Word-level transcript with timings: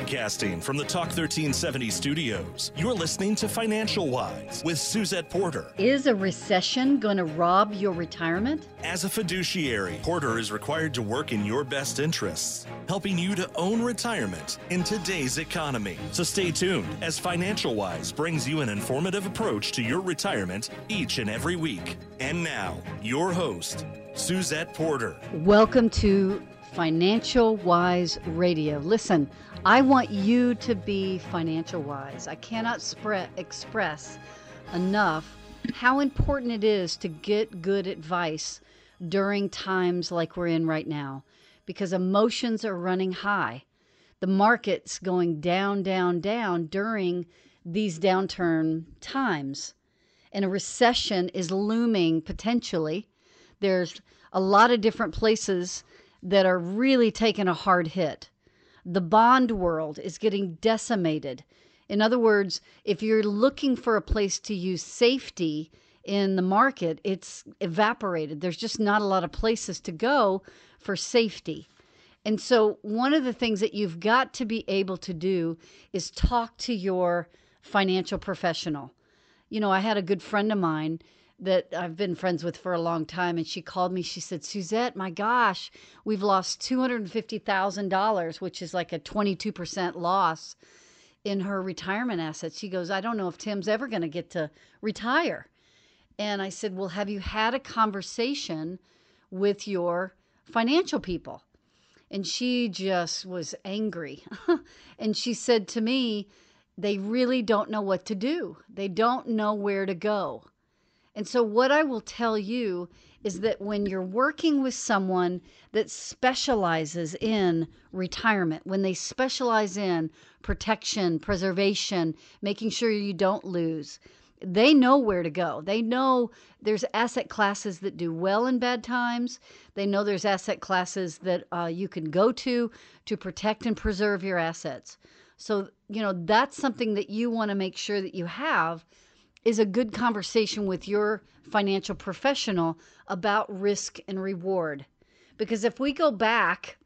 Broadcasting 0.00 0.62
from 0.62 0.78
the 0.78 0.84
Talk 0.84 1.08
1370 1.08 1.90
studios, 1.90 2.72
you're 2.74 2.94
listening 2.94 3.34
to 3.34 3.46
Financial 3.46 4.08
Wise 4.08 4.62
with 4.64 4.78
Suzette 4.78 5.28
Porter. 5.28 5.66
Is 5.76 6.06
a 6.06 6.14
recession 6.14 6.98
going 6.98 7.18
to 7.18 7.26
rob 7.26 7.74
your 7.74 7.92
retirement? 7.92 8.66
As 8.82 9.04
a 9.04 9.10
fiduciary, 9.10 10.00
Porter 10.02 10.38
is 10.38 10.50
required 10.50 10.94
to 10.94 11.02
work 11.02 11.32
in 11.32 11.44
your 11.44 11.64
best 11.64 11.98
interests, 11.98 12.66
helping 12.88 13.18
you 13.18 13.34
to 13.34 13.50
own 13.56 13.82
retirement 13.82 14.56
in 14.70 14.82
today's 14.84 15.36
economy. 15.36 15.98
So 16.12 16.22
stay 16.22 16.50
tuned 16.50 16.88
as 17.02 17.18
Financial 17.18 17.74
Wise 17.74 18.10
brings 18.10 18.48
you 18.48 18.62
an 18.62 18.70
informative 18.70 19.26
approach 19.26 19.70
to 19.72 19.82
your 19.82 20.00
retirement 20.00 20.70
each 20.88 21.18
and 21.18 21.28
every 21.28 21.56
week. 21.56 21.98
And 22.20 22.42
now, 22.42 22.78
your 23.02 23.34
host, 23.34 23.84
Suzette 24.14 24.72
Porter. 24.72 25.18
Welcome 25.34 25.90
to 25.90 26.40
Financial 26.72 27.56
Wise 27.56 28.18
Radio. 28.28 28.78
Listen, 28.78 29.28
I 29.66 29.82
want 29.82 30.08
you 30.08 30.54
to 30.54 30.74
be 30.74 31.18
financial 31.18 31.82
wise. 31.82 32.26
I 32.26 32.34
cannot 32.36 32.80
spre- 32.80 33.28
express 33.36 34.18
enough 34.72 35.36
how 35.74 36.00
important 36.00 36.50
it 36.50 36.64
is 36.64 36.96
to 36.96 37.08
get 37.08 37.60
good 37.60 37.86
advice 37.86 38.62
during 39.06 39.50
times 39.50 40.10
like 40.10 40.34
we're 40.34 40.46
in 40.46 40.66
right 40.66 40.88
now 40.88 41.24
because 41.66 41.92
emotions 41.92 42.64
are 42.64 42.74
running 42.74 43.12
high. 43.12 43.64
The 44.20 44.26
market's 44.26 44.98
going 44.98 45.42
down, 45.42 45.82
down, 45.82 46.20
down 46.22 46.64
during 46.66 47.26
these 47.62 47.98
downturn 47.98 48.84
times. 49.02 49.74
And 50.32 50.42
a 50.42 50.48
recession 50.48 51.28
is 51.28 51.50
looming 51.50 52.22
potentially. 52.22 53.08
There's 53.60 54.00
a 54.32 54.40
lot 54.40 54.70
of 54.70 54.80
different 54.80 55.12
places 55.12 55.84
that 56.22 56.46
are 56.46 56.58
really 56.58 57.10
taking 57.10 57.46
a 57.46 57.52
hard 57.52 57.88
hit. 57.88 58.29
The 58.84 59.00
bond 59.00 59.52
world 59.52 59.98
is 59.98 60.18
getting 60.18 60.54
decimated. 60.60 61.44
In 61.88 62.00
other 62.00 62.18
words, 62.18 62.60
if 62.84 63.02
you're 63.02 63.22
looking 63.22 63.76
for 63.76 63.96
a 63.96 64.02
place 64.02 64.38
to 64.40 64.54
use 64.54 64.82
safety 64.82 65.70
in 66.04 66.36
the 66.36 66.42
market, 66.42 67.00
it's 67.04 67.44
evaporated. 67.60 68.40
There's 68.40 68.56
just 68.56 68.80
not 68.80 69.02
a 69.02 69.06
lot 69.06 69.24
of 69.24 69.32
places 69.32 69.80
to 69.80 69.92
go 69.92 70.42
for 70.78 70.96
safety. 70.96 71.68
And 72.24 72.40
so, 72.40 72.78
one 72.82 73.14
of 73.14 73.24
the 73.24 73.32
things 73.32 73.60
that 73.60 73.74
you've 73.74 73.98
got 73.98 74.34
to 74.34 74.44
be 74.44 74.64
able 74.68 74.98
to 74.98 75.14
do 75.14 75.56
is 75.92 76.10
talk 76.10 76.56
to 76.58 76.74
your 76.74 77.28
financial 77.62 78.18
professional. 78.18 78.92
You 79.48 79.60
know, 79.60 79.70
I 79.70 79.80
had 79.80 79.96
a 79.96 80.02
good 80.02 80.22
friend 80.22 80.52
of 80.52 80.58
mine 80.58 81.00
that 81.40 81.68
I've 81.76 81.96
been 81.96 82.14
friends 82.14 82.44
with 82.44 82.56
for 82.56 82.72
a 82.72 82.80
long 82.80 83.06
time. 83.06 83.38
And 83.38 83.46
she 83.46 83.62
called 83.62 83.92
me. 83.92 84.02
She 84.02 84.20
said, 84.20 84.44
Suzette, 84.44 84.94
my 84.94 85.10
gosh, 85.10 85.70
we've 86.04 86.22
lost 86.22 86.60
$250,000, 86.60 88.40
which 88.40 88.62
is 88.62 88.74
like 88.74 88.92
a 88.92 88.98
22% 88.98 89.96
loss 89.96 90.56
in 91.24 91.40
her 91.40 91.62
retirement 91.62 92.20
assets. 92.20 92.58
She 92.58 92.68
goes, 92.68 92.90
I 92.90 93.00
don't 93.00 93.16
know 93.16 93.28
if 93.28 93.38
Tim's 93.38 93.68
ever 93.68 93.88
going 93.88 94.02
to 94.02 94.08
get 94.08 94.30
to 94.30 94.50
retire. 94.80 95.46
And 96.18 96.42
I 96.42 96.50
said, 96.50 96.76
Well, 96.76 96.88
have 96.88 97.08
you 97.08 97.20
had 97.20 97.54
a 97.54 97.58
conversation 97.58 98.78
with 99.30 99.66
your 99.66 100.14
financial 100.44 101.00
people? 101.00 101.44
And 102.10 102.26
she 102.26 102.68
just 102.68 103.24
was 103.24 103.54
angry. 103.64 104.24
and 104.98 105.16
she 105.16 105.32
said 105.32 105.68
to 105.68 105.80
me, 105.80 106.28
They 106.76 106.98
really 106.98 107.40
don't 107.40 107.70
know 107.70 107.80
what 107.80 108.04
to 108.06 108.14
do, 108.14 108.58
they 108.68 108.88
don't 108.88 109.28
know 109.28 109.54
where 109.54 109.86
to 109.86 109.94
go. 109.94 110.44
And 111.14 111.26
so, 111.26 111.42
what 111.42 111.72
I 111.72 111.82
will 111.82 112.00
tell 112.00 112.38
you 112.38 112.88
is 113.24 113.40
that 113.40 113.60
when 113.60 113.84
you're 113.84 114.02
working 114.02 114.62
with 114.62 114.74
someone 114.74 115.40
that 115.72 115.90
specializes 115.90 117.14
in 117.16 117.66
retirement, 117.92 118.66
when 118.66 118.82
they 118.82 118.94
specialize 118.94 119.76
in 119.76 120.10
protection, 120.42 121.18
preservation, 121.18 122.14
making 122.40 122.70
sure 122.70 122.90
you 122.90 123.12
don't 123.12 123.44
lose, 123.44 123.98
they 124.42 124.72
know 124.72 124.96
where 124.96 125.22
to 125.22 125.30
go. 125.30 125.60
They 125.60 125.82
know 125.82 126.30
there's 126.62 126.84
asset 126.94 127.28
classes 127.28 127.80
that 127.80 127.96
do 127.96 128.12
well 128.12 128.46
in 128.46 128.58
bad 128.58 128.82
times. 128.82 129.38
They 129.74 129.86
know 129.86 130.02
there's 130.02 130.24
asset 130.24 130.60
classes 130.60 131.18
that 131.18 131.44
uh, 131.52 131.66
you 131.66 131.88
can 131.88 132.10
go 132.10 132.32
to 132.32 132.70
to 133.06 133.16
protect 133.16 133.66
and 133.66 133.76
preserve 133.76 134.24
your 134.24 134.38
assets. 134.38 134.96
So, 135.36 135.68
you 135.88 136.02
know, 136.02 136.12
that's 136.12 136.56
something 136.56 136.94
that 136.94 137.10
you 137.10 137.30
want 137.30 137.50
to 137.50 137.54
make 137.54 137.76
sure 137.76 138.00
that 138.00 138.14
you 138.14 138.26
have 138.26 138.84
is 139.44 139.58
a 139.58 139.66
good 139.66 139.92
conversation 139.92 140.66
with 140.66 140.86
your 140.86 141.22
financial 141.50 141.94
professional 141.94 142.78
about 143.08 143.60
risk 143.60 143.98
and 144.06 144.22
reward. 144.22 144.84
Because 145.36 145.64
if 145.64 145.80
we 145.80 145.92
go 145.92 146.10
back 146.10 146.76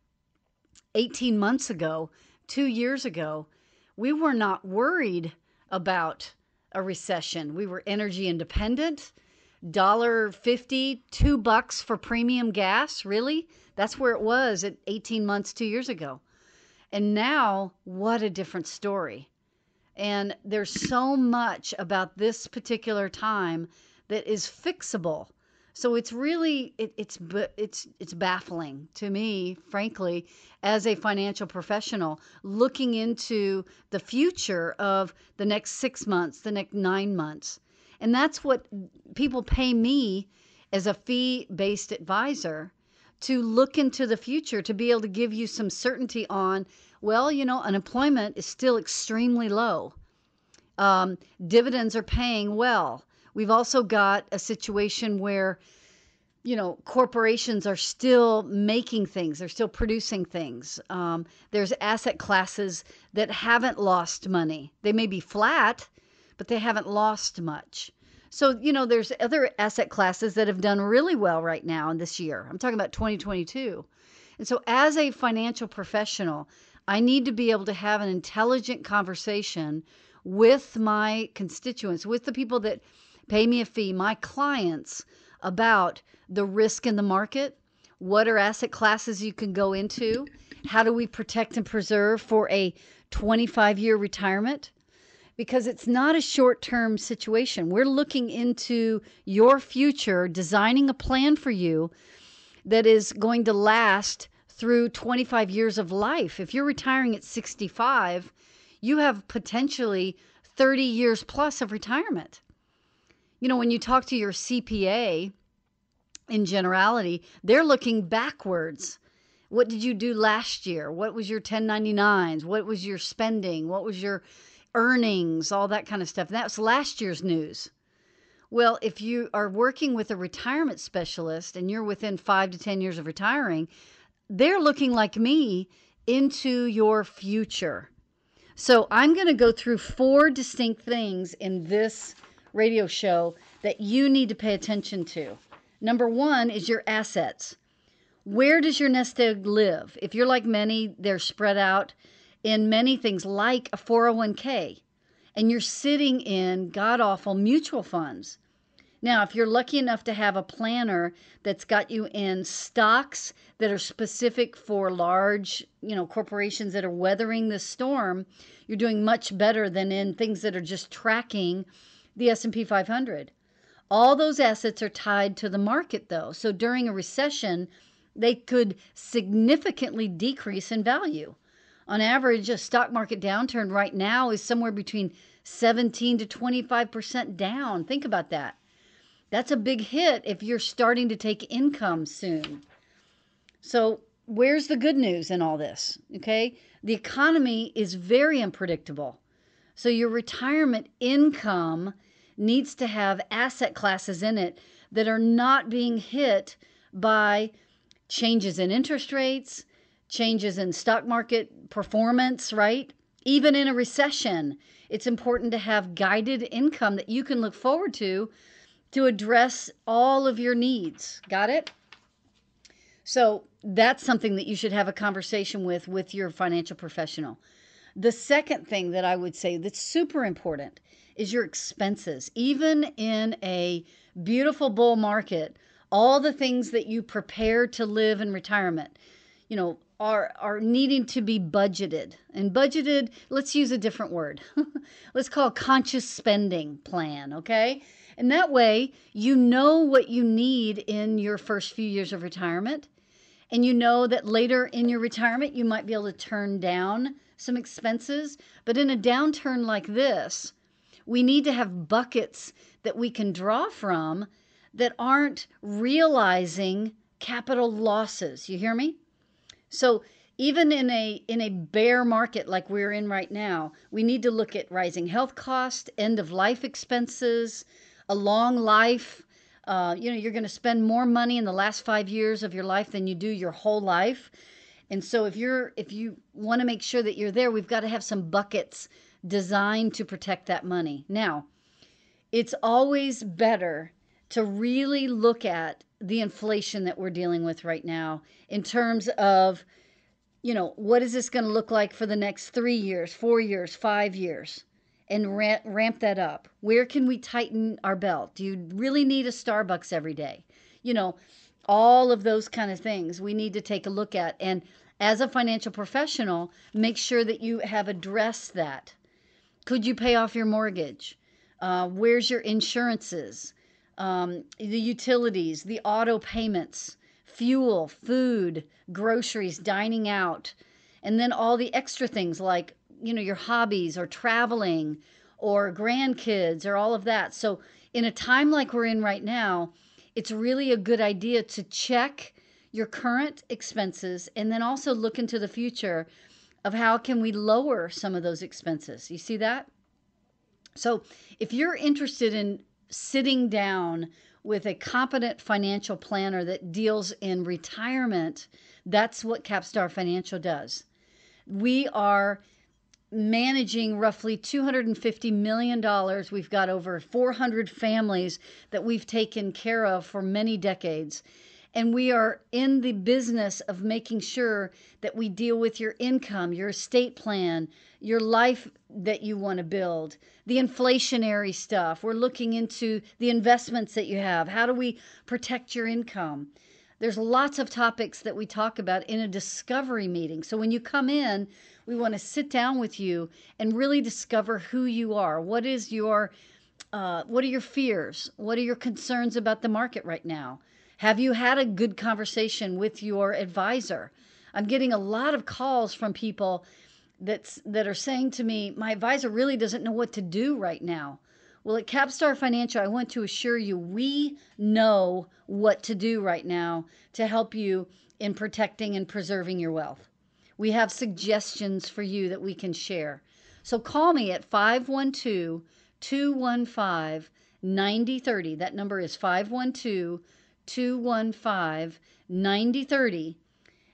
18 0.94 1.38
months 1.38 1.70
ago, 1.70 2.10
two 2.47 2.66
years 2.66 3.04
ago, 3.04 3.47
we 3.97 4.12
were 4.12 4.34
not 4.34 4.65
worried 4.65 5.32
about 5.70 6.32
a 6.72 6.82
recession. 6.82 7.54
We 7.54 7.66
were 7.66 7.82
energy 7.87 8.28
independent. 8.28 9.12
Dollar 9.71 10.31
fifty, 10.31 11.04
two 11.10 11.38
bucks 11.38 11.82
for 11.82 11.97
premium 11.97 12.50
gas. 12.50 13.04
Really? 13.04 13.48
That's 13.76 13.98
where 13.98 14.12
it 14.12 14.21
was 14.21 14.62
at 14.62 14.76
18 14.86 15.25
months, 15.25 15.53
two 15.53 15.65
years 15.65 15.88
ago. 15.88 16.21
And 16.92 17.15
now, 17.15 17.72
what 17.84 18.22
a 18.22 18.31
different 18.31 18.66
story. 18.66 19.28
And 19.97 20.37
there's 20.44 20.88
so 20.88 21.16
much 21.16 21.75
about 21.78 22.19
this 22.19 22.47
particular 22.47 23.09
time 23.09 23.69
that 24.09 24.27
is 24.31 24.47
fixable. 24.47 25.28
So 25.77 25.97
it's 25.97 26.12
really 26.12 26.72
it, 26.78 26.94
it's 26.97 27.19
it's 27.56 27.88
it's 27.99 28.15
baffling 28.15 28.88
to 28.94 29.10
me, 29.10 29.54
frankly, 29.54 30.27
as 30.62 30.87
a 30.87 30.94
financial 30.94 31.49
professional 31.49 32.21
looking 32.44 32.94
into 32.94 33.65
the 33.91 33.99
future 33.99 34.77
of 34.78 35.12
the 35.37 35.44
next 35.44 35.72
six 35.72 36.06
months, 36.06 36.41
the 36.41 36.53
next 36.53 36.75
nine 36.75 37.16
months, 37.16 37.59
and 38.00 38.15
that's 38.15 38.44
what 38.44 38.66
people 39.16 39.43
pay 39.43 39.75
me 39.75 40.28
as 40.72 40.87
a 40.87 40.94
fee-based 40.94 41.91
advisor 41.91 42.72
to 43.21 43.43
look 43.43 43.77
into 43.77 44.06
the 44.06 44.16
future 44.16 44.63
to 44.63 44.74
be 44.74 44.91
able 44.91 45.01
to 45.01 45.09
give 45.09 45.33
you 45.33 45.47
some 45.47 45.71
certainty 45.71 46.27
on 46.28 46.66
well, 47.04 47.30
you 47.30 47.45
know, 47.45 47.60
unemployment 47.60 48.39
is 48.39 48.47
still 48.47 48.78
extremely 48.78 49.51
low. 49.51 49.92
Um, 50.78 51.18
dividends 51.47 51.95
are 51.95 52.03
paying 52.03 52.56
well. 52.56 53.04
We've 53.34 53.51
also 53.51 53.83
got 53.83 54.27
a 54.33 54.39
situation 54.39 55.18
where, 55.18 55.59
you 56.45 56.56
know, 56.56 56.78
corporations 56.86 57.66
are 57.66 57.77
still 57.77 58.42
making 58.45 59.04
things, 59.04 59.39
they're 59.39 59.48
still 59.48 59.68
producing 59.68 60.24
things. 60.24 60.80
Um, 60.89 61.27
there's 61.51 61.74
asset 61.78 62.18
classes 62.18 62.84
that 63.12 63.30
haven't 63.30 63.78
lost 63.78 64.27
money. 64.27 64.72
They 64.80 64.95
may 64.95 65.06
be 65.06 65.21
flat, 65.21 65.86
but 66.39 66.48
they 66.48 66.59
haven't 66.59 66.89
lost 66.89 67.39
much. 67.39 67.91
So, 68.30 68.59
you 68.62 68.72
know, 68.72 68.86
there's 68.86 69.12
other 69.21 69.51
asset 69.59 69.91
classes 69.91 70.34
that 70.34 70.48
have 70.48 70.62
done 70.62 70.80
really 70.80 71.16
well 71.16 71.42
right 71.42 71.65
now 71.66 71.91
in 71.91 71.98
this 71.98 72.18
year. 72.18 72.47
I'm 72.48 72.59
talking 72.59 72.80
about 72.80 72.92
2022. 72.92 73.84
And 74.39 74.48
so, 74.48 74.62
as 74.66 74.97
a 74.97 75.12
financial 75.12 75.68
professional, 75.68 76.48
I 76.86 77.01
need 77.01 77.25
to 77.25 77.33
be 77.33 77.51
able 77.51 77.65
to 77.65 77.72
have 77.72 78.01
an 78.01 78.09
intelligent 78.09 78.84
conversation 78.84 79.83
with 80.22 80.77
my 80.78 81.31
constituents, 81.34 82.04
with 82.07 82.25
the 82.25 82.33
people 82.33 82.60
that 82.60 82.81
pay 83.28 83.47
me 83.47 83.60
a 83.60 83.65
fee, 83.65 83.92
my 83.92 84.15
clients, 84.16 85.04
about 85.41 86.03
the 86.28 86.45
risk 86.45 86.86
in 86.86 86.97
the 86.97 87.03
market, 87.03 87.59
What 87.98 88.28
are 88.28 88.36
asset 88.36 88.71
classes 88.71 89.22
you 89.22 89.33
can 89.33 89.53
go 89.53 89.72
into? 89.72 90.27
How 90.66 90.83
do 90.83 90.92
we 90.92 91.07
protect 91.07 91.57
and 91.57 91.65
preserve 91.65 92.21
for 92.21 92.51
a 92.51 92.75
25 93.10 93.78
year 93.78 93.97
retirement? 93.97 94.71
Because 95.37 95.66
it's 95.66 95.87
not 95.87 96.15
a 96.16 96.21
short 96.21 96.60
term 96.60 96.98
situation. 96.98 97.71
We're 97.71 97.87
looking 97.87 98.28
into 98.30 99.01
your 99.25 99.59
future, 99.59 100.28
designing 100.28 100.91
a 100.91 100.95
plan 100.95 101.37
for 101.37 101.51
you 101.51 101.91
that 102.65 102.87
is 102.87 103.13
going 103.13 103.45
to 103.45 103.53
last 103.53 104.28
through 104.56 104.89
25 104.89 105.51
years 105.51 105.78
of 105.78 105.91
life. 105.91 106.39
If 106.39 106.54
you're 106.54 106.65
retiring 106.65 107.16
at 107.16 107.24
65, 107.24 108.33
you 108.80 108.98
have 108.98 109.27
potentially 109.27 110.16
30 110.56 110.83
years 110.83 111.24
plus 111.24 111.60
of 111.60 111.72
retirement. 111.72 112.41
You 113.41 113.48
know, 113.48 113.56
when 113.56 113.72
you 113.72 113.78
talk 113.78 114.04
to 114.06 114.16
your 114.16 114.33
CPA 114.33 115.33
in 116.28 116.45
generality, 116.45 117.22
they're 117.42 117.65
looking 117.65 118.03
backwards. 118.03 118.98
What 119.48 119.68
did 119.68 119.83
you 119.83 119.92
do 119.92 120.15
last 120.15 120.66
year? 120.66 120.91
What 120.91 121.15
was 121.15 121.28
your 121.28 121.41
1099s? 121.41 122.45
What 122.45 122.65
was 122.65 122.86
your 122.86 122.98
spending? 122.98 123.68
What 123.68 123.84
was 123.84 124.03
your 124.03 124.22
earnings? 124.74 125.51
All 125.51 125.68
that 125.68 125.86
kind 125.86 126.01
of 126.01 126.09
stuff. 126.09 126.28
And 126.28 126.36
that 126.36 126.45
was 126.45 126.59
last 126.59 127.01
year's 127.01 127.24
news. 127.24 127.71
Well, 128.51 128.78
if 128.83 129.01
you 129.01 129.30
are 129.34 129.48
working 129.48 129.95
with 129.95 130.12
a 130.12 130.16
retirement 130.16 130.78
specialist 130.78 131.56
and 131.56 131.68
you're 131.68 131.83
within 131.83 132.16
five 132.16 132.53
to 132.53 132.59
10 132.59 132.80
years 132.80 132.98
of 132.98 133.06
retiring, 133.06 133.66
they're 134.30 134.60
looking 134.60 134.92
like 134.92 135.16
me 135.16 135.68
into 136.06 136.66
your 136.66 137.04
future. 137.04 137.91
So 138.56 138.86
I'm 138.91 139.15
going 139.15 139.26
to 139.26 139.34
go 139.34 139.53
through 139.53 139.78
four 139.78 140.30
distinct 140.30 140.82
things 140.82 141.34
in 141.34 141.65
this 141.65 142.15
radio 142.53 142.86
show 142.86 143.34
that 143.62 143.80
you 143.80 144.09
need 144.09 144.28
to 144.28 144.34
pay 144.34 144.54
attention 144.54 145.04
to. 145.06 145.36
Number 145.80 146.09
one 146.09 146.50
is 146.50 146.68
your 146.68 146.82
assets. 146.86 147.56
Where 148.24 148.60
does 148.60 148.80
your 148.80 148.88
nest 148.88 149.21
egg 149.21 149.44
live? 149.44 149.98
If 150.00 150.15
you're 150.15 150.27
like 150.27 150.47
many, 150.47 150.94
they're 150.98 151.18
spread 151.18 151.59
out 151.59 151.92
in 152.42 152.68
many 152.68 152.97
things 152.97 153.24
like 153.24 153.68
a 153.72 153.77
401k, 153.77 154.80
and 155.34 155.50
you're 155.50 155.60
sitting 155.60 156.20
in 156.20 156.70
god 156.70 157.00
awful 157.00 157.34
mutual 157.34 157.82
funds. 157.82 158.38
Now, 159.04 159.22
if 159.22 159.34
you're 159.34 159.47
lucky 159.47 159.78
enough 159.78 160.03
to 160.04 160.15
have 160.15 160.34
a 160.34 160.42
planner 160.42 161.12
that's 161.42 161.66
got 161.66 161.91
you 161.91 162.09
in 162.15 162.42
stocks 162.42 163.34
that 163.59 163.71
are 163.71 163.77
specific 163.77 164.56
for 164.56 164.91
large, 164.91 165.62
you 165.83 165.95
know, 165.95 166.06
corporations 166.06 166.72
that 166.72 166.86
are 166.86 166.91
weathering 166.91 167.51
the 167.51 167.59
storm, 167.59 168.24
you're 168.66 168.78
doing 168.78 169.04
much 169.04 169.36
better 169.36 169.68
than 169.68 169.92
in 169.92 170.15
things 170.15 170.41
that 170.41 170.56
are 170.56 170.62
just 170.62 170.91
tracking 170.91 171.66
the 172.16 172.30
S&P 172.30 172.65
500. 172.65 173.30
All 173.91 174.16
those 174.16 174.41
assets 174.41 174.80
are 174.80 174.89
tied 174.89 175.36
to 175.36 175.51
the 175.51 175.59
market 175.59 176.09
though. 176.09 176.33
So 176.33 176.51
during 176.51 176.89
a 176.89 176.95
recession, 176.95 177.68
they 178.16 178.34
could 178.34 178.74
significantly 178.95 180.09
decrease 180.09 180.72
in 180.72 180.83
value. 180.83 181.34
On 181.86 182.01
average, 182.01 182.48
a 182.48 182.56
stock 182.56 182.91
market 182.91 183.21
downturn 183.21 183.71
right 183.71 183.95
now 183.95 184.30
is 184.30 184.42
somewhere 184.42 184.72
between 184.72 185.12
17 185.42 186.16
to 186.16 186.24
25% 186.24 187.36
down. 187.36 187.84
Think 187.84 188.06
about 188.06 188.30
that. 188.30 188.56
That's 189.34 189.51
a 189.51 189.57
big 189.57 189.81
hit 189.81 190.22
if 190.25 190.45
you're 190.45 190.60
starting 190.60 191.09
to 191.09 191.16
take 191.16 191.53
income 191.53 192.07
soon. 192.07 192.63
So, 193.60 193.98
where's 194.27 194.69
the 194.69 194.77
good 194.77 194.95
news 194.95 195.28
in 195.28 195.42
all 195.42 195.59
this? 195.59 195.98
Okay. 196.15 196.57
The 196.84 196.95
economy 196.95 197.72
is 197.75 197.95
very 197.95 198.41
unpredictable. 198.41 199.19
So, 199.75 199.89
your 199.89 200.09
retirement 200.09 200.86
income 201.01 201.95
needs 202.36 202.77
to 202.77 202.86
have 202.86 203.27
asset 203.33 203.75
classes 203.75 204.22
in 204.22 204.39
it 204.39 204.60
that 204.92 205.09
are 205.09 205.19
not 205.19 205.69
being 205.69 205.97
hit 205.97 206.54
by 206.92 207.51
changes 208.07 208.60
in 208.60 208.71
interest 208.71 209.13
rates, 209.13 209.65
changes 210.09 210.59
in 210.59 210.72
stock 210.72 211.09
market 211.09 211.71
performance, 211.71 212.53
right? 212.53 212.92
Even 213.25 213.57
in 213.57 213.66
a 213.66 213.75
recession, 213.75 214.59
it's 214.89 215.09
important 215.09 215.51
to 215.51 215.59
have 215.59 215.97
guided 215.97 216.47
income 216.53 216.95
that 216.95 217.09
you 217.09 217.25
can 217.25 217.41
look 217.41 217.54
forward 217.54 217.92
to 217.95 218.30
to 218.94 219.06
address 219.06 219.70
all 219.86 220.26
of 220.26 220.38
your 220.38 220.54
needs. 220.54 221.20
Got 221.28 221.50
it? 221.50 221.70
So 223.02 223.44
that's 223.62 224.04
something 224.04 224.36
that 224.36 224.46
you 224.46 224.56
should 224.56 224.72
have 224.72 224.88
a 224.88 224.92
conversation 224.92 225.64
with 225.64 225.88
with 225.88 226.14
your 226.14 226.30
financial 226.30 226.76
professional. 226.76 227.38
The 227.96 228.12
second 228.12 228.66
thing 228.66 228.92
that 228.92 229.04
I 229.04 229.16
would 229.16 229.36
say 229.36 229.56
that's 229.56 229.80
super 229.80 230.24
important 230.24 230.80
is 231.16 231.32
your 231.32 231.44
expenses. 231.44 232.30
Even 232.34 232.84
in 232.96 233.36
a 233.42 233.84
beautiful 234.22 234.70
bull 234.70 234.96
market, 234.96 235.56
all 235.92 236.20
the 236.20 236.32
things 236.32 236.70
that 236.70 236.86
you 236.86 237.02
prepare 237.02 237.66
to 237.68 237.86
live 237.86 238.20
in 238.20 238.32
retirement, 238.32 238.98
you 239.48 239.56
know, 239.56 239.78
are 240.00 240.32
are 240.41 240.60
needing 240.60 241.04
to 241.06 241.20
be 241.20 241.38
budgeted. 241.38 242.14
And 242.32 242.52
budgeted, 242.52 243.10
let's 243.28 243.54
use 243.54 243.70
a 243.70 243.78
different 243.78 244.12
word. 244.12 244.41
let's 245.14 245.28
call 245.28 245.50
conscious 245.50 246.08
spending 246.08 246.78
plan, 246.78 247.32
okay? 247.32 247.82
And 248.16 248.31
that 248.31 248.51
way, 248.51 248.93
you 249.13 249.37
know 249.37 249.78
what 249.78 250.09
you 250.09 250.25
need 250.25 250.78
in 250.78 251.19
your 251.19 251.39
first 251.39 251.72
few 251.72 251.89
years 251.89 252.13
of 252.13 252.22
retirement. 252.22 252.89
And 253.51 253.65
you 253.65 253.75
know 253.75 254.07
that 254.07 254.27
later 254.27 254.66
in 254.66 254.89
your 254.89 255.01
retirement, 255.01 255.55
you 255.55 255.65
might 255.65 255.87
be 255.87 255.93
able 255.93 256.11
to 256.11 256.12
turn 256.12 256.61
down 256.61 257.16
some 257.37 257.57
expenses. 257.57 258.38
But 258.64 258.78
in 258.78 258.90
a 258.90 258.97
downturn 258.97 259.64
like 259.64 259.87
this, 259.87 260.52
we 261.07 261.23
need 261.23 261.45
to 261.45 261.52
have 261.52 261.88
buckets 261.88 262.52
that 262.83 262.97
we 262.97 263.11
can 263.11 263.33
draw 263.33 263.69
from 263.69 264.26
that 264.73 264.95
aren't 264.99 265.47
realizing 265.62 266.93
capital 267.19 267.71
losses. 267.71 268.49
You 268.49 268.59
hear 268.59 268.75
me? 268.75 268.97
So 269.69 270.02
even 270.37 270.73
in 270.73 270.90
a 270.90 271.23
in 271.28 271.40
a 271.40 271.49
bear 271.49 272.05
market 272.05 272.49
like 272.49 272.69
we're 272.69 272.93
in 272.93 273.09
right 273.09 273.31
now, 273.31 273.73
we 273.90 274.02
need 274.02 274.23
to 274.23 274.31
look 274.31 274.57
at 274.57 274.71
rising 274.71 275.07
health 275.07 275.35
costs, 275.35 275.88
end 275.97 276.19
of 276.19 276.33
life 276.33 276.64
expenses, 276.64 277.64
a 278.09 278.14
long 278.14 278.56
life. 278.56 279.23
Uh, 279.66 279.95
you 279.99 280.11
know, 280.11 280.16
you're 280.16 280.33
going 280.33 280.42
to 280.42 280.49
spend 280.49 280.85
more 280.85 281.06
money 281.06 281.38
in 281.38 281.45
the 281.45 281.52
last 281.52 281.85
five 281.85 282.09
years 282.09 282.42
of 282.42 282.54
your 282.54 282.64
life 282.64 282.90
than 282.90 283.06
you 283.06 283.14
do 283.14 283.28
your 283.28 283.52
whole 283.52 283.80
life. 283.80 284.30
And 284.90 285.02
so 285.02 285.25
if 285.25 285.37
you're 285.37 285.73
if 285.76 285.92
you 285.92 286.16
want 286.35 286.61
to 286.61 286.66
make 286.66 286.83
sure 286.83 287.02
that 287.02 287.16
you're 287.16 287.30
there, 287.30 287.50
we've 287.50 287.66
got 287.66 287.80
to 287.80 287.88
have 287.88 288.04
some 288.04 288.30
buckets 288.30 288.88
designed 289.26 289.95
to 289.95 290.04
protect 290.04 290.47
that 290.47 290.64
money. 290.64 291.04
Now, 291.09 291.47
it's 292.30 292.54
always 292.62 293.23
better 293.23 293.92
to 294.30 294.45
really 294.45 295.09
look 295.09 295.45
at 295.45 295.85
the 296.00 296.21
inflation 296.21 296.85
that 296.85 296.99
we're 296.99 297.11
dealing 297.11 297.45
with 297.45 297.64
right 297.64 297.85
now 297.85 298.23
in 298.49 298.62
terms 298.62 299.09
of 299.09 299.64
you 300.42 300.52
know, 300.52 300.75
what 300.76 301.02
is 301.02 301.14
this 301.14 301.30
going 301.30 301.46
to 301.46 301.50
look 301.50 301.70
like 301.70 301.94
for 301.94 302.04
the 302.04 302.14
next 302.14 302.50
3 302.50 302.75
years, 302.75 303.14
4 303.14 303.40
years, 303.40 303.75
5 303.75 304.14
years? 304.14 304.64
And 305.08 305.37
ramp, 305.37 305.62
ramp 305.64 306.00
that 306.00 306.18
up? 306.18 306.49
Where 306.61 306.87
can 306.87 307.06
we 307.06 307.18
tighten 307.18 307.78
our 307.84 307.96
belt? 307.96 308.34
Do 308.34 308.44
you 308.44 308.68
really 308.73 309.04
need 309.04 309.26
a 309.26 309.30
Starbucks 309.30 309.92
every 309.92 310.14
day? 310.14 310.44
You 310.82 310.94
know, 310.94 311.16
all 311.66 312.12
of 312.12 312.23
those 312.23 312.49
kind 312.49 312.70
of 312.70 312.80
things 312.80 313.20
we 313.20 313.34
need 313.34 313.52
to 313.54 313.61
take 313.61 313.87
a 313.87 313.90
look 313.90 314.14
at. 314.14 314.37
And 314.40 314.62
as 315.00 315.20
a 315.20 315.28
financial 315.28 315.73
professional, 315.73 316.52
make 316.73 316.96
sure 316.96 317.25
that 317.25 317.40
you 317.40 317.58
have 317.61 317.88
addressed 317.88 318.54
that. 318.54 318.94
Could 319.64 319.87
you 319.87 319.94
pay 319.94 320.14
off 320.14 320.34
your 320.34 320.46
mortgage? 320.46 321.18
Uh, 321.61 321.88
where's 321.88 322.30
your 322.30 322.40
insurances? 322.40 323.54
Um, 323.96 324.44
the 324.58 324.80
utilities, 324.80 325.62
the 325.62 325.80
auto 325.84 326.18
payments, 326.18 326.96
fuel, 327.25 327.88
food, 327.88 328.64
groceries, 328.92 329.58
dining 329.58 330.08
out, 330.08 330.52
and 331.02 331.18
then 331.18 331.32
all 331.32 331.56
the 331.56 331.73
extra 331.75 332.06
things 332.06 332.40
like 332.40 332.76
you 333.04 333.14
know 333.14 333.23
your 333.23 333.34
hobbies 333.34 333.99
or 333.99 334.06
traveling 334.06 334.99
or 335.38 335.73
grandkids 335.73 336.64
or 336.64 336.76
all 336.76 336.94
of 336.94 337.04
that. 337.04 337.34
So 337.34 337.61
in 337.92 338.04
a 338.04 338.11
time 338.11 338.50
like 338.50 338.73
we're 338.73 338.87
in 338.87 339.02
right 339.02 339.23
now 339.23 339.73
it's 340.14 340.30
really 340.30 340.70
a 340.70 340.76
good 340.76 341.00
idea 341.00 341.42
to 341.42 341.62
check 341.64 342.32
your 342.70 342.87
current 342.87 343.42
expenses 343.49 344.28
and 344.37 344.50
then 344.50 344.62
also 344.62 344.94
look 344.94 345.18
into 345.18 345.38
the 345.38 345.49
future 345.49 346.06
of 346.64 346.75
how 346.75 346.99
can 346.99 347.20
we 347.20 347.32
lower 347.32 347.88
some 347.88 348.14
of 348.14 348.23
those 348.23 348.42
expenses. 348.42 349.11
You 349.11 349.18
see 349.18 349.37
that? 349.38 349.68
So 350.75 351.02
if 351.38 351.52
you're 351.52 351.76
interested 351.76 352.32
in 352.32 352.62
sitting 352.90 353.49
down 353.49 354.08
with 354.42 354.66
a 354.66 354.75
competent 354.75 355.40
financial 355.40 355.96
planner 355.96 356.44
that 356.44 356.73
deals 356.73 357.12
in 357.20 357.44
retirement 357.44 358.46
that's 358.87 359.25
what 359.25 359.44
capstar 359.44 359.90
financial 359.90 360.38
does. 360.38 360.84
We 361.46 361.88
are 361.88 362.40
managing 363.14 363.99
roughly 363.99 364.37
$250 364.37 365.33
million. 365.33 366.25
We've 366.30 366.50
got 366.50 366.68
over 366.68 367.00
400 367.00 367.71
families 367.71 368.38
that 368.71 368.85
we've 368.85 369.06
taken 369.06 369.52
care 369.52 369.87
of 369.87 370.04
for 370.04 370.21
many 370.21 370.56
decades. 370.56 371.23
And 371.75 371.92
we 371.92 372.12
are 372.12 372.40
in 372.52 372.83
the 372.83 372.92
business 372.92 373.61
of 373.62 373.83
making 373.83 374.21
sure 374.21 374.71
that 375.00 375.16
we 375.16 375.28
deal 375.28 375.59
with 375.59 375.80
your 375.80 375.97
income, 375.99 376.52
your 376.52 376.68
estate 376.68 377.16
plan, 377.16 377.68
your 378.00 378.21
life 378.21 378.68
that 378.90 379.23
you 379.23 379.37
want 379.37 379.59
to 379.59 379.64
build, 379.64 380.16
the 380.47 380.59
inflationary 380.59 381.52
stuff. 381.52 382.04
We're 382.04 382.12
looking 382.12 382.52
into 382.52 383.00
the 383.18 383.30
investments 383.30 383.94
that 383.94 384.06
you 384.06 384.18
have. 384.18 384.49
How 384.49 384.66
do 384.66 384.75
we 384.75 384.99
protect 385.26 385.75
your 385.75 385.88
income? 385.88 386.49
There's 387.00 387.18
lots 387.18 387.58
of 387.58 387.68
topics 387.68 388.20
that 388.20 388.36
we 388.36 388.46
talk 388.46 388.78
about 388.78 389.08
in 389.08 389.20
a 389.20 389.28
discovery 389.28 390.08
meeting. 390.08 390.42
So 390.42 390.56
when 390.56 390.70
you 390.70 390.80
come 390.80 391.08
in, 391.08 391.48
we 391.86 391.96
want 391.96 392.14
to 392.14 392.18
sit 392.18 392.48
down 392.48 392.78
with 392.78 393.00
you 393.00 393.30
and 393.58 393.76
really 393.76 394.00
discover 394.00 394.58
who 394.58 394.84
you 394.84 395.14
are. 395.14 395.40
What 395.40 395.66
is 395.66 395.92
your 395.92 396.30
uh, 396.92 397.24
what 397.26 397.42
are 397.42 397.48
your 397.48 397.60
fears? 397.60 398.30
What 398.36 398.56
are 398.58 398.62
your 398.62 398.76
concerns 398.76 399.36
about 399.36 399.62
the 399.62 399.68
market 399.68 400.04
right 400.04 400.24
now? 400.24 400.60
Have 400.98 401.18
you 401.18 401.32
had 401.32 401.58
a 401.58 401.64
good 401.64 401.96
conversation 401.96 402.78
with 402.78 403.02
your 403.02 403.32
advisor? 403.32 404.12
I'm 404.54 404.66
getting 404.66 404.92
a 404.92 404.98
lot 404.98 405.34
of 405.34 405.44
calls 405.44 405.92
from 405.92 406.12
people 406.12 406.64
that's 407.20 407.60
that 407.66 407.88
are 407.88 407.94
saying 407.94 408.30
to 408.32 408.44
me, 408.44 408.72
my 408.76 408.92
advisor 408.92 409.28
really 409.28 409.56
doesn't 409.56 409.82
know 409.82 409.92
what 409.92 410.12
to 410.12 410.22
do 410.22 410.56
right 410.56 410.82
now. 410.82 411.18
Well, 411.64 411.78
at 411.78 411.87
Capstar 411.87 412.37
Financial, 412.37 412.83
I 412.83 412.88
want 412.88 413.09
to 413.12 413.23
assure 413.23 413.56
you 413.56 413.78
we 413.78 414.37
know 414.59 415.28
what 415.47 415.83
to 415.85 415.94
do 415.94 416.21
right 416.21 416.44
now 416.44 416.85
to 417.14 417.26
help 417.26 417.54
you 417.54 417.87
in 418.21 418.35
protecting 418.35 418.97
and 418.97 419.09
preserving 419.09 419.59
your 419.59 419.73
wealth. 419.73 420.11
We 420.59 420.73
have 420.73 420.92
suggestions 420.92 421.88
for 421.88 422.02
you 422.02 422.28
that 422.28 422.42
we 422.42 422.54
can 422.54 422.75
share. 422.75 423.23
So 423.62 423.78
call 423.78 424.12
me 424.12 424.30
at 424.30 424.44
512 424.44 425.62
215 426.00 427.30
9030. 427.62 428.54
That 428.56 428.75
number 428.75 429.00
is 429.00 429.16
512 429.16 430.21
215 430.66 431.99
9030. 432.28 433.37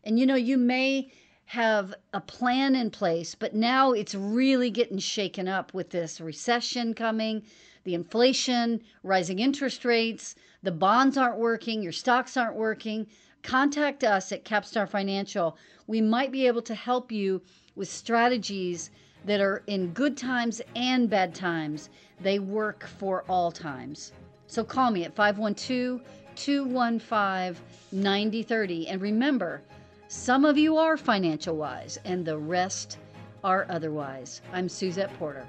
And 0.03 0.19
you 0.19 0.27
know, 0.27 0.35
you 0.35 0.57
may 0.57 1.12
have 1.50 1.92
a 2.12 2.21
plan 2.21 2.76
in 2.76 2.88
place, 2.88 3.35
but 3.35 3.52
now 3.52 3.90
it's 3.90 4.14
really 4.14 4.71
getting 4.71 4.99
shaken 4.99 5.49
up 5.49 5.75
with 5.75 5.90
this 5.90 6.21
recession 6.21 6.95
coming, 6.95 7.42
the 7.83 7.92
inflation, 7.92 8.80
rising 9.02 9.40
interest 9.40 9.85
rates, 9.85 10.37
the 10.62 10.71
bonds 10.71 11.16
aren't 11.16 11.40
working, 11.40 11.83
your 11.83 11.90
stocks 11.90 12.37
aren't 12.37 12.54
working. 12.54 13.04
Contact 13.42 14.04
us 14.04 14.30
at 14.30 14.45
Capstar 14.45 14.88
Financial. 14.88 15.59
We 15.88 16.00
might 16.00 16.30
be 16.30 16.47
able 16.47 16.62
to 16.62 16.75
help 16.76 17.11
you 17.11 17.42
with 17.75 17.90
strategies 17.90 18.92
that 19.25 19.40
are 19.40 19.64
in 19.66 19.92
good 19.92 20.16
times 20.16 20.62
and 20.76 21.11
bad 21.11 21.35
times. 21.35 21.90
They 22.21 22.38
work 22.38 22.87
for 22.87 23.25
all 23.28 23.50
times. 23.50 24.12
So 24.47 24.62
call 24.62 24.92
me 24.92 25.02
at 25.02 25.16
512 25.16 26.00
215 26.37 27.61
9030. 27.90 28.87
And 28.87 29.00
remember, 29.00 29.62
some 30.12 30.45
of 30.45 30.59
you 30.59 30.76
are 30.76 30.97
financial 30.97 31.55
wise, 31.55 31.97
and 32.05 32.25
the 32.25 32.37
rest 32.37 32.99
are 33.45 33.64
otherwise. 33.71 34.43
I'm 34.52 34.69
Suzette 34.69 35.17
Porter. 35.21 35.47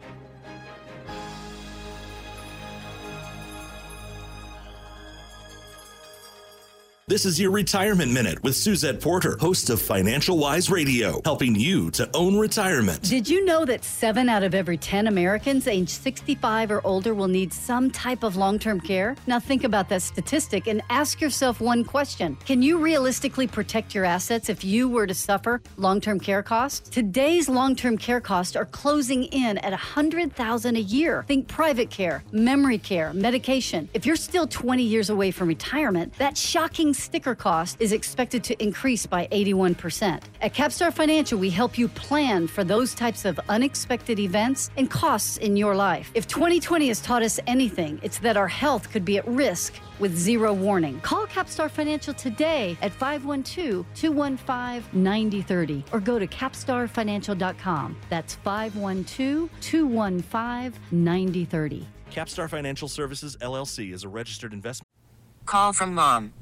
This 7.12 7.26
is 7.26 7.38
your 7.38 7.52
Retirement 7.52 8.10
Minute 8.14 8.42
with 8.42 8.56
Suzette 8.56 9.02
Porter, 9.02 9.36
host 9.38 9.70
of 9.70 9.82
Financial 9.82 10.38
Wise 10.38 10.70
Radio, 10.70 11.20
helping 11.26 11.54
you 11.56 11.92
to 11.92 12.10
own 12.14 12.38
retirement. 12.38 13.02
Did 13.02 13.28
you 13.28 13.44
know 13.44 13.66
that 13.66 13.84
seven 13.84 14.30
out 14.30 14.44
of 14.44 14.56
every 14.56 14.78
10 14.78 15.08
Americans 15.08 15.68
aged 15.68 15.90
65 15.90 16.72
or 16.72 16.88
older 16.88 17.14
will 17.14 17.28
need 17.28 17.52
some 17.52 17.92
type 17.92 18.24
of 18.24 18.38
long 18.38 18.58
term 18.58 18.80
care? 18.80 19.18
Now, 19.28 19.42
think 19.42 19.66
about 19.66 19.90
that 19.90 20.04
statistic 20.04 20.68
and 20.68 20.82
ask 20.90 21.20
yourself 21.20 21.60
one 21.60 21.84
question 21.84 22.38
Can 22.46 22.62
you 22.62 22.78
realistically 22.78 23.46
protect 23.46 23.94
your 23.94 24.06
assets 24.06 24.48
if 24.48 24.64
you 24.64 24.88
were 24.88 25.06
to 25.06 25.14
suffer 25.14 25.62
long 25.76 26.00
term 26.00 26.18
care 26.18 26.42
costs? 26.42 26.88
Today's 26.88 27.50
long 27.50 27.76
term 27.76 27.98
care 27.98 28.22
costs 28.22 28.56
are 28.56 28.64
closing 28.64 29.26
in 29.26 29.58
at 29.58 29.72
100,000 29.72 30.78
a 30.78 30.80
year. 30.80 31.26
Think 31.28 31.50
private 31.50 31.90
care, 31.90 32.24
memory 32.32 32.78
care, 32.78 33.12
medication. 33.12 33.90
If 33.94 34.06
you're 34.06 34.16
still 34.16 34.48
20 34.48 34.82
years 34.82 35.10
away 35.10 35.32
from 35.32 35.50
retirement, 35.50 36.14
that 36.18 36.38
shocking 36.38 36.94
sticker 37.02 37.36
cost 37.36 37.78
is 37.80 37.92
expected 37.92 38.44
to 38.46 38.64
increase 38.64 39.06
by 39.06 39.28
81%. 39.32 40.22
At 40.42 40.54
Capstar 40.54 40.94
Financial, 40.94 41.38
we 41.38 41.50
help 41.50 41.78
you 41.78 41.88
plan 41.88 42.48
for 42.48 42.64
those 42.64 42.94
types 42.94 43.26
of 43.26 43.40
unexpected 43.50 44.20
events 44.20 44.70
and 44.78 44.90
costs 44.90 45.38
in 45.38 45.58
your 45.58 45.76
life. 45.76 46.12
If 46.14 46.28
2020 46.28 46.88
has 46.88 47.02
taught 47.02 47.24
us 47.24 47.40
anything, 47.48 48.00
it's 48.04 48.20
that 48.20 48.38
our 48.38 48.48
health 48.48 48.92
could 48.92 49.04
be 49.04 49.18
at 49.18 49.28
risk 49.28 49.74
with 50.00 50.18
zero 50.18 50.54
warning. 50.54 51.00
Call 51.02 51.28
Capstar 51.28 51.70
Financial 51.70 52.14
today 52.14 52.78
at 52.82 52.92
512 52.92 53.86
215 53.96 55.02
9030 55.04 55.86
or 55.94 56.00
go 56.00 56.20
to 56.20 56.28
capstarfinancial.com. 56.28 57.98
That's 58.10 58.36
512 58.36 59.50
215 59.62 60.82
9030. 60.92 61.88
Capstar 62.12 62.50
Financial 62.50 62.88
Services 62.88 63.38
LLC 63.38 63.94
is 63.94 64.04
a 64.04 64.10
registered 64.10 64.54
investment. 64.54 64.88
Call 65.46 65.74
from 65.74 65.94
mom. 65.96 66.34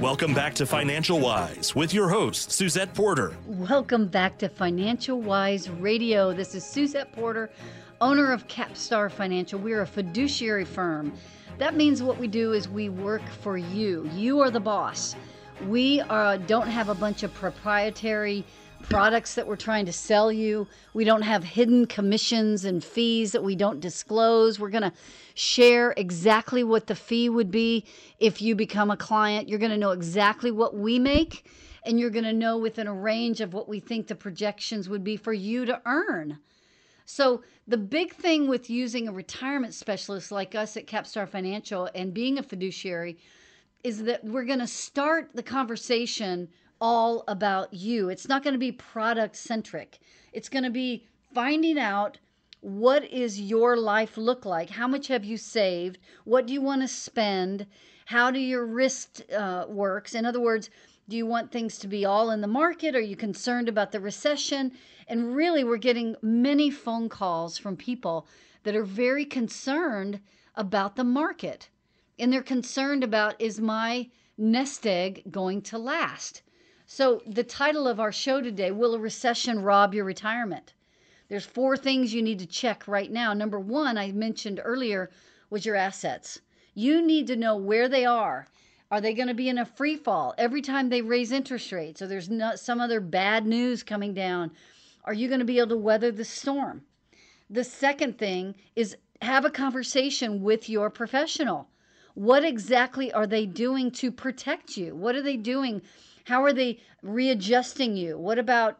Welcome 0.00 0.34
back 0.34 0.54
to 0.56 0.66
Financial 0.66 1.18
Wise 1.18 1.74
with 1.74 1.94
your 1.94 2.10
host, 2.10 2.52
Suzette 2.52 2.92
Porter. 2.92 3.34
Welcome 3.46 4.08
back 4.08 4.36
to 4.38 4.48
Financial 4.50 5.22
Wise 5.22 5.70
Radio. 5.70 6.34
This 6.34 6.54
is 6.54 6.66
Suzette 6.66 7.10
Porter, 7.12 7.50
owner 8.02 8.30
of 8.30 8.46
Capstar 8.46 9.10
Financial. 9.10 9.58
We're 9.58 9.80
a 9.80 9.86
fiduciary 9.86 10.66
firm. 10.66 11.14
That 11.56 11.76
means 11.76 12.02
what 12.02 12.18
we 12.18 12.28
do 12.28 12.52
is 12.52 12.68
we 12.68 12.90
work 12.90 13.26
for 13.40 13.56
you. 13.56 14.06
You 14.12 14.40
are 14.40 14.50
the 14.50 14.60
boss. 14.60 15.16
We 15.66 16.02
uh, 16.02 16.36
don't 16.36 16.68
have 16.68 16.90
a 16.90 16.94
bunch 16.94 17.22
of 17.22 17.32
proprietary 17.32 18.44
products 18.90 19.34
that 19.34 19.46
we're 19.46 19.56
trying 19.56 19.86
to 19.86 19.92
sell 19.94 20.30
you. 20.30 20.68
We 20.92 21.04
don't 21.04 21.22
have 21.22 21.42
hidden 21.42 21.86
commissions 21.86 22.66
and 22.66 22.84
fees 22.84 23.32
that 23.32 23.42
we 23.42 23.56
don't 23.56 23.80
disclose. 23.80 24.60
We're 24.60 24.68
going 24.68 24.82
to 24.82 24.92
share 25.36 25.92
exactly 25.98 26.64
what 26.64 26.86
the 26.86 26.94
fee 26.94 27.28
would 27.28 27.50
be 27.50 27.84
if 28.18 28.40
you 28.40 28.54
become 28.54 28.90
a 28.90 28.96
client. 28.96 29.48
You're 29.48 29.58
going 29.58 29.70
to 29.70 29.76
know 29.76 29.90
exactly 29.90 30.50
what 30.50 30.74
we 30.74 30.98
make, 30.98 31.46
and 31.84 32.00
you're 32.00 32.10
going 32.10 32.24
to 32.24 32.32
know 32.32 32.56
within 32.56 32.86
a 32.86 32.94
range 32.94 33.42
of 33.42 33.52
what 33.52 33.68
we 33.68 33.78
think 33.78 34.06
the 34.06 34.14
projections 34.14 34.88
would 34.88 35.04
be 35.04 35.16
for 35.16 35.34
you 35.34 35.66
to 35.66 35.80
earn. 35.84 36.38
So, 37.04 37.42
the 37.68 37.76
big 37.76 38.14
thing 38.14 38.48
with 38.48 38.70
using 38.70 39.06
a 39.06 39.12
retirement 39.12 39.74
specialist 39.74 40.32
like 40.32 40.54
us 40.54 40.76
at 40.76 40.86
Capstar 40.86 41.28
Financial 41.28 41.88
and 41.94 42.14
being 42.14 42.38
a 42.38 42.42
fiduciary 42.42 43.18
is 43.84 44.04
that 44.04 44.24
we're 44.24 44.44
going 44.44 44.58
to 44.60 44.66
start 44.66 45.30
the 45.34 45.42
conversation 45.42 46.48
all 46.80 47.24
about 47.28 47.74
you. 47.74 48.08
It's 48.08 48.28
not 48.28 48.42
going 48.42 48.54
to 48.54 48.58
be 48.58 48.72
product 48.72 49.36
centric. 49.36 49.98
It's 50.32 50.48
going 50.48 50.64
to 50.64 50.70
be 50.70 51.06
finding 51.34 51.78
out 51.78 52.18
what 52.66 53.04
is 53.04 53.40
your 53.40 53.76
life 53.76 54.16
look 54.16 54.44
like? 54.44 54.70
How 54.70 54.88
much 54.88 55.06
have 55.06 55.24
you 55.24 55.36
saved? 55.36 55.98
What 56.24 56.48
do 56.48 56.52
you 56.52 56.60
want 56.60 56.82
to 56.82 56.88
spend? 56.88 57.64
How 58.06 58.32
do 58.32 58.40
your 58.40 58.66
risk 58.66 59.20
uh, 59.32 59.66
works? 59.68 60.16
In 60.16 60.26
other 60.26 60.40
words, 60.40 60.68
do 61.08 61.16
you 61.16 61.26
want 61.26 61.52
things 61.52 61.78
to 61.78 61.86
be 61.86 62.04
all 62.04 62.32
in 62.32 62.40
the 62.40 62.48
market? 62.48 62.96
Are 62.96 63.00
you 63.00 63.14
concerned 63.14 63.68
about 63.68 63.92
the 63.92 64.00
recession? 64.00 64.72
And 65.06 65.36
really, 65.36 65.62
we're 65.62 65.76
getting 65.76 66.16
many 66.22 66.68
phone 66.68 67.08
calls 67.08 67.56
from 67.56 67.76
people 67.76 68.26
that 68.64 68.74
are 68.74 68.82
very 68.82 69.24
concerned 69.24 70.18
about 70.56 70.96
the 70.96 71.04
market. 71.04 71.68
And 72.18 72.32
they're 72.32 72.42
concerned 72.42 73.04
about 73.04 73.40
is 73.40 73.60
my 73.60 74.10
nest 74.36 74.88
egg 74.88 75.22
going 75.30 75.62
to 75.62 75.78
last? 75.78 76.42
So, 76.84 77.22
the 77.28 77.44
title 77.44 77.86
of 77.86 78.00
our 78.00 78.10
show 78.10 78.40
today 78.40 78.72
Will 78.72 78.96
a 78.96 78.98
recession 78.98 79.62
rob 79.62 79.94
your 79.94 80.04
retirement? 80.04 80.72
There's 81.28 81.46
four 81.46 81.76
things 81.76 82.14
you 82.14 82.22
need 82.22 82.38
to 82.38 82.46
check 82.46 82.86
right 82.86 83.10
now. 83.10 83.32
Number 83.32 83.58
one, 83.58 83.98
I 83.98 84.12
mentioned 84.12 84.60
earlier, 84.62 85.10
was 85.50 85.66
your 85.66 85.76
assets. 85.76 86.40
You 86.74 87.02
need 87.02 87.26
to 87.28 87.36
know 87.36 87.56
where 87.56 87.88
they 87.88 88.04
are. 88.04 88.46
Are 88.90 89.00
they 89.00 89.14
going 89.14 89.28
to 89.28 89.34
be 89.34 89.48
in 89.48 89.58
a 89.58 89.64
free 89.64 89.96
fall 89.96 90.34
every 90.38 90.62
time 90.62 90.88
they 90.88 91.02
raise 91.02 91.32
interest 91.32 91.72
rates 91.72 92.00
or 92.00 92.06
there's 92.06 92.30
not 92.30 92.60
some 92.60 92.80
other 92.80 93.00
bad 93.00 93.46
news 93.46 93.82
coming 93.82 94.14
down? 94.14 94.52
Are 95.04 95.14
you 95.14 95.28
going 95.28 95.40
to 95.40 95.44
be 95.44 95.58
able 95.58 95.70
to 95.70 95.76
weather 95.76 96.12
the 96.12 96.24
storm? 96.24 96.82
The 97.50 97.64
second 97.64 98.18
thing 98.18 98.54
is 98.76 98.96
have 99.22 99.44
a 99.44 99.50
conversation 99.50 100.42
with 100.42 100.68
your 100.68 100.90
professional. 100.90 101.68
What 102.14 102.44
exactly 102.44 103.12
are 103.12 103.26
they 103.26 103.46
doing 103.46 103.90
to 103.92 104.10
protect 104.12 104.76
you? 104.76 104.94
What 104.94 105.16
are 105.16 105.22
they 105.22 105.36
doing? 105.36 105.82
How 106.24 106.42
are 106.44 106.52
they 106.52 106.80
readjusting 107.02 107.96
you? 107.96 108.18
What 108.18 108.38
about 108.38 108.78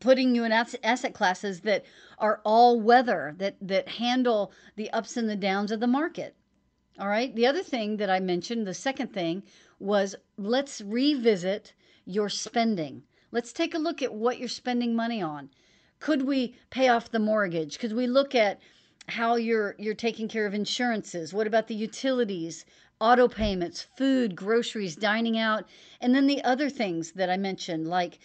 putting 0.00 0.34
you 0.34 0.44
in 0.44 0.52
asset 0.52 1.14
classes 1.14 1.60
that 1.60 1.84
are 2.18 2.40
all 2.44 2.80
weather 2.80 3.34
that 3.38 3.56
that 3.60 3.88
handle 3.88 4.52
the 4.76 4.90
ups 4.90 5.16
and 5.16 5.28
the 5.28 5.36
downs 5.36 5.70
of 5.70 5.80
the 5.80 5.86
market 5.86 6.34
All 6.98 7.08
right. 7.08 7.34
The 7.34 7.46
other 7.46 7.62
thing 7.62 7.98
that 7.98 8.10
I 8.10 8.20
mentioned, 8.20 8.66
the 8.66 8.74
second 8.74 9.12
thing, 9.12 9.42
was 9.78 10.14
let's 10.38 10.80
revisit 10.80 11.74
your 12.06 12.28
spending. 12.30 13.02
Let's 13.32 13.52
take 13.52 13.74
a 13.74 13.78
look 13.78 14.02
at 14.02 14.14
what 14.14 14.38
you're 14.38 14.48
spending 14.48 14.94
money 14.94 15.20
on. 15.20 15.50
Could 16.00 16.22
we 16.22 16.54
pay 16.70 16.88
off 16.88 17.10
the 17.10 17.18
mortgage? 17.18 17.78
Could 17.78 17.92
we 17.92 18.06
look 18.06 18.34
at 18.34 18.60
how 19.08 19.36
you're 19.36 19.74
you're 19.78 19.94
taking 19.94 20.28
care 20.28 20.46
of 20.46 20.54
insurances? 20.54 21.34
What 21.34 21.46
about 21.46 21.68
the 21.68 21.74
utilities, 21.74 22.64
auto 23.00 23.28
payments, 23.28 23.82
food, 23.96 24.36
groceries, 24.36 24.96
dining 24.96 25.38
out, 25.38 25.68
and 26.00 26.14
then 26.14 26.26
the 26.26 26.42
other 26.44 26.70
things 26.70 27.12
that 27.12 27.30
I 27.30 27.36
mentioned 27.36 27.88
like 27.88 28.18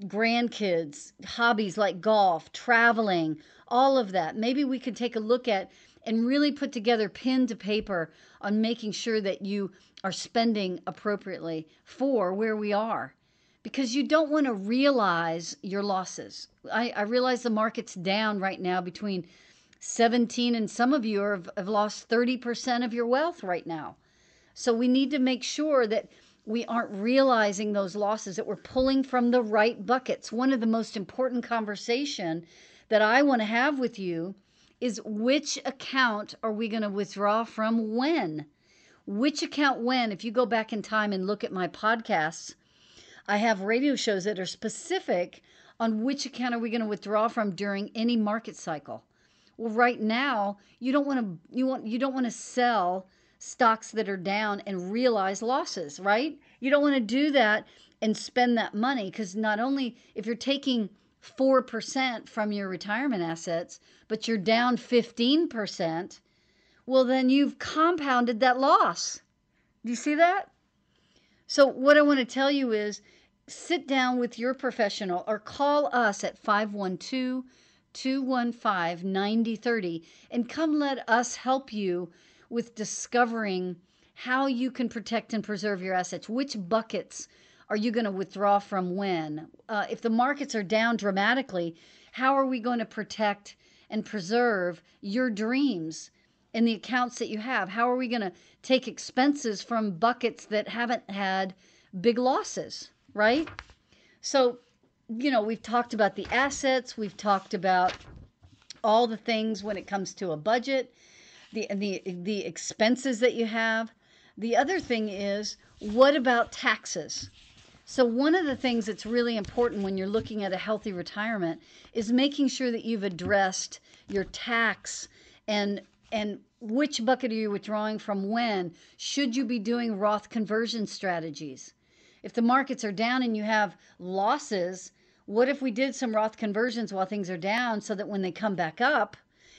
grandkids, 0.00 1.12
hobbies 1.24 1.76
like 1.76 2.00
golf, 2.00 2.52
traveling, 2.52 3.38
all 3.68 3.98
of 3.98 4.12
that. 4.12 4.36
Maybe 4.36 4.64
we 4.64 4.78
could 4.78 4.96
take 4.96 5.16
a 5.16 5.20
look 5.20 5.48
at 5.48 5.70
and 6.04 6.26
really 6.26 6.52
put 6.52 6.72
together 6.72 7.08
pen 7.08 7.46
to 7.48 7.56
paper 7.56 8.12
on 8.40 8.60
making 8.60 8.92
sure 8.92 9.20
that 9.20 9.42
you 9.42 9.72
are 10.04 10.12
spending 10.12 10.80
appropriately 10.86 11.66
for 11.84 12.32
where 12.32 12.56
we 12.56 12.72
are 12.72 13.14
because 13.62 13.96
you 13.96 14.04
don't 14.04 14.30
want 14.30 14.46
to 14.46 14.54
realize 14.54 15.56
your 15.62 15.82
losses. 15.82 16.46
I, 16.72 16.90
I, 16.90 17.02
realize 17.02 17.42
the 17.42 17.50
market's 17.50 17.94
down 17.94 18.38
right 18.38 18.60
now 18.60 18.80
between 18.80 19.26
17 19.80 20.54
and 20.54 20.70
some 20.70 20.92
of 20.92 21.04
you 21.04 21.18
have, 21.18 21.50
have 21.56 21.66
lost 21.66 22.08
30% 22.08 22.84
of 22.84 22.94
your 22.94 23.06
wealth 23.06 23.42
right 23.42 23.66
now. 23.66 23.96
So 24.54 24.72
we 24.72 24.86
need 24.86 25.10
to 25.10 25.18
make 25.18 25.42
sure 25.42 25.86
that 25.88 26.08
we 26.46 26.64
aren't 26.66 26.92
realizing 26.92 27.72
those 27.72 27.96
losses, 27.96 28.36
that 28.36 28.46
we're 28.46 28.56
pulling 28.56 29.02
from 29.02 29.32
the 29.32 29.42
right 29.42 29.84
buckets. 29.84 30.30
One 30.30 30.52
of 30.52 30.60
the 30.60 30.66
most 30.66 30.96
important 30.96 31.42
conversation 31.44 32.46
that 32.88 33.02
I 33.02 33.22
want 33.22 33.40
to 33.40 33.46
have 33.46 33.80
with 33.80 33.98
you 33.98 34.36
is 34.80 35.00
which 35.04 35.58
account 35.64 36.34
are 36.44 36.52
we 36.52 36.68
going 36.68 36.82
to 36.82 36.88
withdraw 36.88 37.42
from 37.42 37.96
when? 37.96 38.46
Which 39.06 39.42
account 39.42 39.80
when? 39.80 40.12
If 40.12 40.24
you 40.24 40.30
go 40.30 40.46
back 40.46 40.72
in 40.72 40.82
time 40.82 41.12
and 41.12 41.26
look 41.26 41.42
at 41.42 41.52
my 41.52 41.66
podcasts, 41.66 42.54
I 43.26 43.38
have 43.38 43.62
radio 43.62 43.96
shows 43.96 44.22
that 44.24 44.38
are 44.38 44.46
specific 44.46 45.42
on 45.80 46.04
which 46.04 46.26
account 46.26 46.54
are 46.54 46.60
we 46.60 46.70
going 46.70 46.80
to 46.80 46.86
withdraw 46.86 47.26
from 47.26 47.56
during 47.56 47.90
any 47.94 48.16
market 48.16 48.54
cycle. 48.54 49.02
Well, 49.56 49.72
right 49.72 50.00
now, 50.00 50.58
you 50.78 50.92
don't 50.92 51.06
want 51.06 51.20
to 51.20 51.56
you 51.56 51.66
want 51.66 51.86
you 51.86 51.98
don't 51.98 52.14
want 52.14 52.26
to 52.26 52.30
sell 52.30 53.08
stocks 53.38 53.90
that 53.90 54.08
are 54.08 54.16
down 54.16 54.60
and 54.66 54.92
realize 54.92 55.42
losses, 55.42 56.00
right? 56.00 56.38
You 56.60 56.70
don't 56.70 56.82
want 56.82 56.94
to 56.94 57.00
do 57.00 57.30
that 57.32 57.66
and 58.00 58.16
spend 58.16 58.56
that 58.56 58.74
money 58.74 59.10
cuz 59.10 59.34
not 59.34 59.60
only 59.60 59.96
if 60.14 60.26
you're 60.26 60.34
taking 60.34 60.90
4% 61.22 62.28
from 62.28 62.52
your 62.52 62.68
retirement 62.68 63.22
assets, 63.22 63.80
but 64.08 64.28
you're 64.28 64.38
down 64.38 64.76
15%, 64.76 66.20
well, 66.86 67.04
then 67.04 67.28
you've 67.28 67.58
compounded 67.58 68.40
that 68.40 68.60
loss. 68.60 69.20
Do 69.84 69.90
you 69.90 69.96
see 69.96 70.14
that? 70.14 70.50
So, 71.48 71.66
what 71.66 71.96
I 71.96 72.02
want 72.02 72.20
to 72.20 72.24
tell 72.24 72.50
you 72.50 72.72
is 72.72 73.02
sit 73.48 73.86
down 73.86 74.18
with 74.18 74.38
your 74.38 74.54
professional 74.54 75.24
or 75.26 75.38
call 75.38 75.86
us 75.92 76.24
at 76.24 76.38
512 76.38 77.44
215 77.92 79.12
9030 79.12 80.02
and 80.30 80.48
come 80.48 80.78
let 80.78 81.08
us 81.08 81.36
help 81.36 81.72
you 81.72 82.10
with 82.48 82.74
discovering 82.74 83.76
how 84.14 84.46
you 84.46 84.70
can 84.70 84.88
protect 84.88 85.34
and 85.34 85.44
preserve 85.44 85.82
your 85.82 85.94
assets, 85.94 86.28
which 86.28 86.56
buckets 86.68 87.28
are 87.68 87.76
you 87.76 87.90
going 87.90 88.04
to 88.04 88.10
withdraw 88.10 88.58
from 88.58 88.96
when? 88.96 89.48
Uh, 89.68 89.86
if 89.90 90.00
the 90.00 90.10
markets 90.10 90.54
are 90.54 90.62
down 90.62 90.96
dramatically, 90.96 91.76
how 92.12 92.34
are 92.34 92.46
we 92.46 92.60
going 92.60 92.78
to 92.78 92.86
protect 92.86 93.56
and 93.90 94.04
preserve 94.04 94.82
your 95.00 95.30
dreams 95.30 96.10
and 96.54 96.66
the 96.66 96.72
accounts 96.72 97.18
that 97.18 97.28
you 97.28 97.38
have? 97.38 97.68
How 97.68 97.90
are 97.90 97.96
we 97.96 98.08
going 98.08 98.22
to 98.22 98.32
take 98.62 98.88
expenses 98.88 99.62
from 99.62 99.90
buckets 99.90 100.46
that 100.46 100.68
haven't 100.68 101.10
had 101.10 101.54
big 102.00 102.18
losses, 102.18 102.90
right? 103.12 103.48
So, 104.22 104.58
you 105.08 105.30
know, 105.30 105.42
we've 105.42 105.62
talked 105.62 105.92
about 105.92 106.16
the 106.16 106.26
assets, 106.30 106.96
we've 106.96 107.16
talked 107.16 107.52
about 107.52 107.92
all 108.82 109.06
the 109.06 109.16
things 109.16 109.62
when 109.62 109.76
it 109.76 109.86
comes 109.86 110.14
to 110.14 110.32
a 110.32 110.36
budget, 110.36 110.94
the 111.56 111.66
the 111.74 112.02
the 112.04 112.44
expenses 112.44 113.20
that 113.20 113.32
you 113.32 113.46
have. 113.46 113.90
The 114.36 114.54
other 114.54 114.78
thing 114.78 115.08
is, 115.08 115.56
what 115.78 116.14
about 116.14 116.52
taxes? 116.52 117.30
So, 117.86 118.04
one 118.04 118.34
of 118.34 118.44
the 118.44 118.56
things 118.56 118.84
that's 118.84 119.06
really 119.06 119.38
important 119.38 119.82
when 119.82 119.96
you're 119.96 120.06
looking 120.06 120.44
at 120.44 120.52
a 120.52 120.58
healthy 120.58 120.92
retirement 120.92 121.62
is 121.94 122.12
making 122.12 122.48
sure 122.48 122.70
that 122.70 122.84
you've 122.84 123.04
addressed 123.04 123.80
your 124.08 124.24
tax 124.24 125.08
and 125.48 125.80
and 126.12 126.40
which 126.60 127.02
bucket 127.04 127.32
are 127.32 127.34
you 127.34 127.50
withdrawing 127.50 127.98
from 127.98 128.28
when? 128.28 128.74
Should 128.98 129.34
you 129.34 129.46
be 129.46 129.58
doing 129.58 129.98
Roth 129.98 130.28
conversion 130.28 130.86
strategies? 130.86 131.72
If 132.22 132.34
the 132.34 132.42
markets 132.42 132.84
are 132.84 132.92
down 132.92 133.22
and 133.22 133.34
you 133.34 133.44
have 133.44 133.78
losses, 133.98 134.92
what 135.24 135.48
if 135.48 135.62
we 135.62 135.70
did 135.70 135.94
some 135.94 136.14
Roth 136.14 136.36
conversions 136.36 136.92
while 136.92 137.06
things 137.06 137.30
are 137.30 137.38
down 137.38 137.80
so 137.80 137.94
that 137.94 138.08
when 138.08 138.20
they 138.20 138.32
come 138.32 138.56
back 138.56 138.80
up 138.82 139.16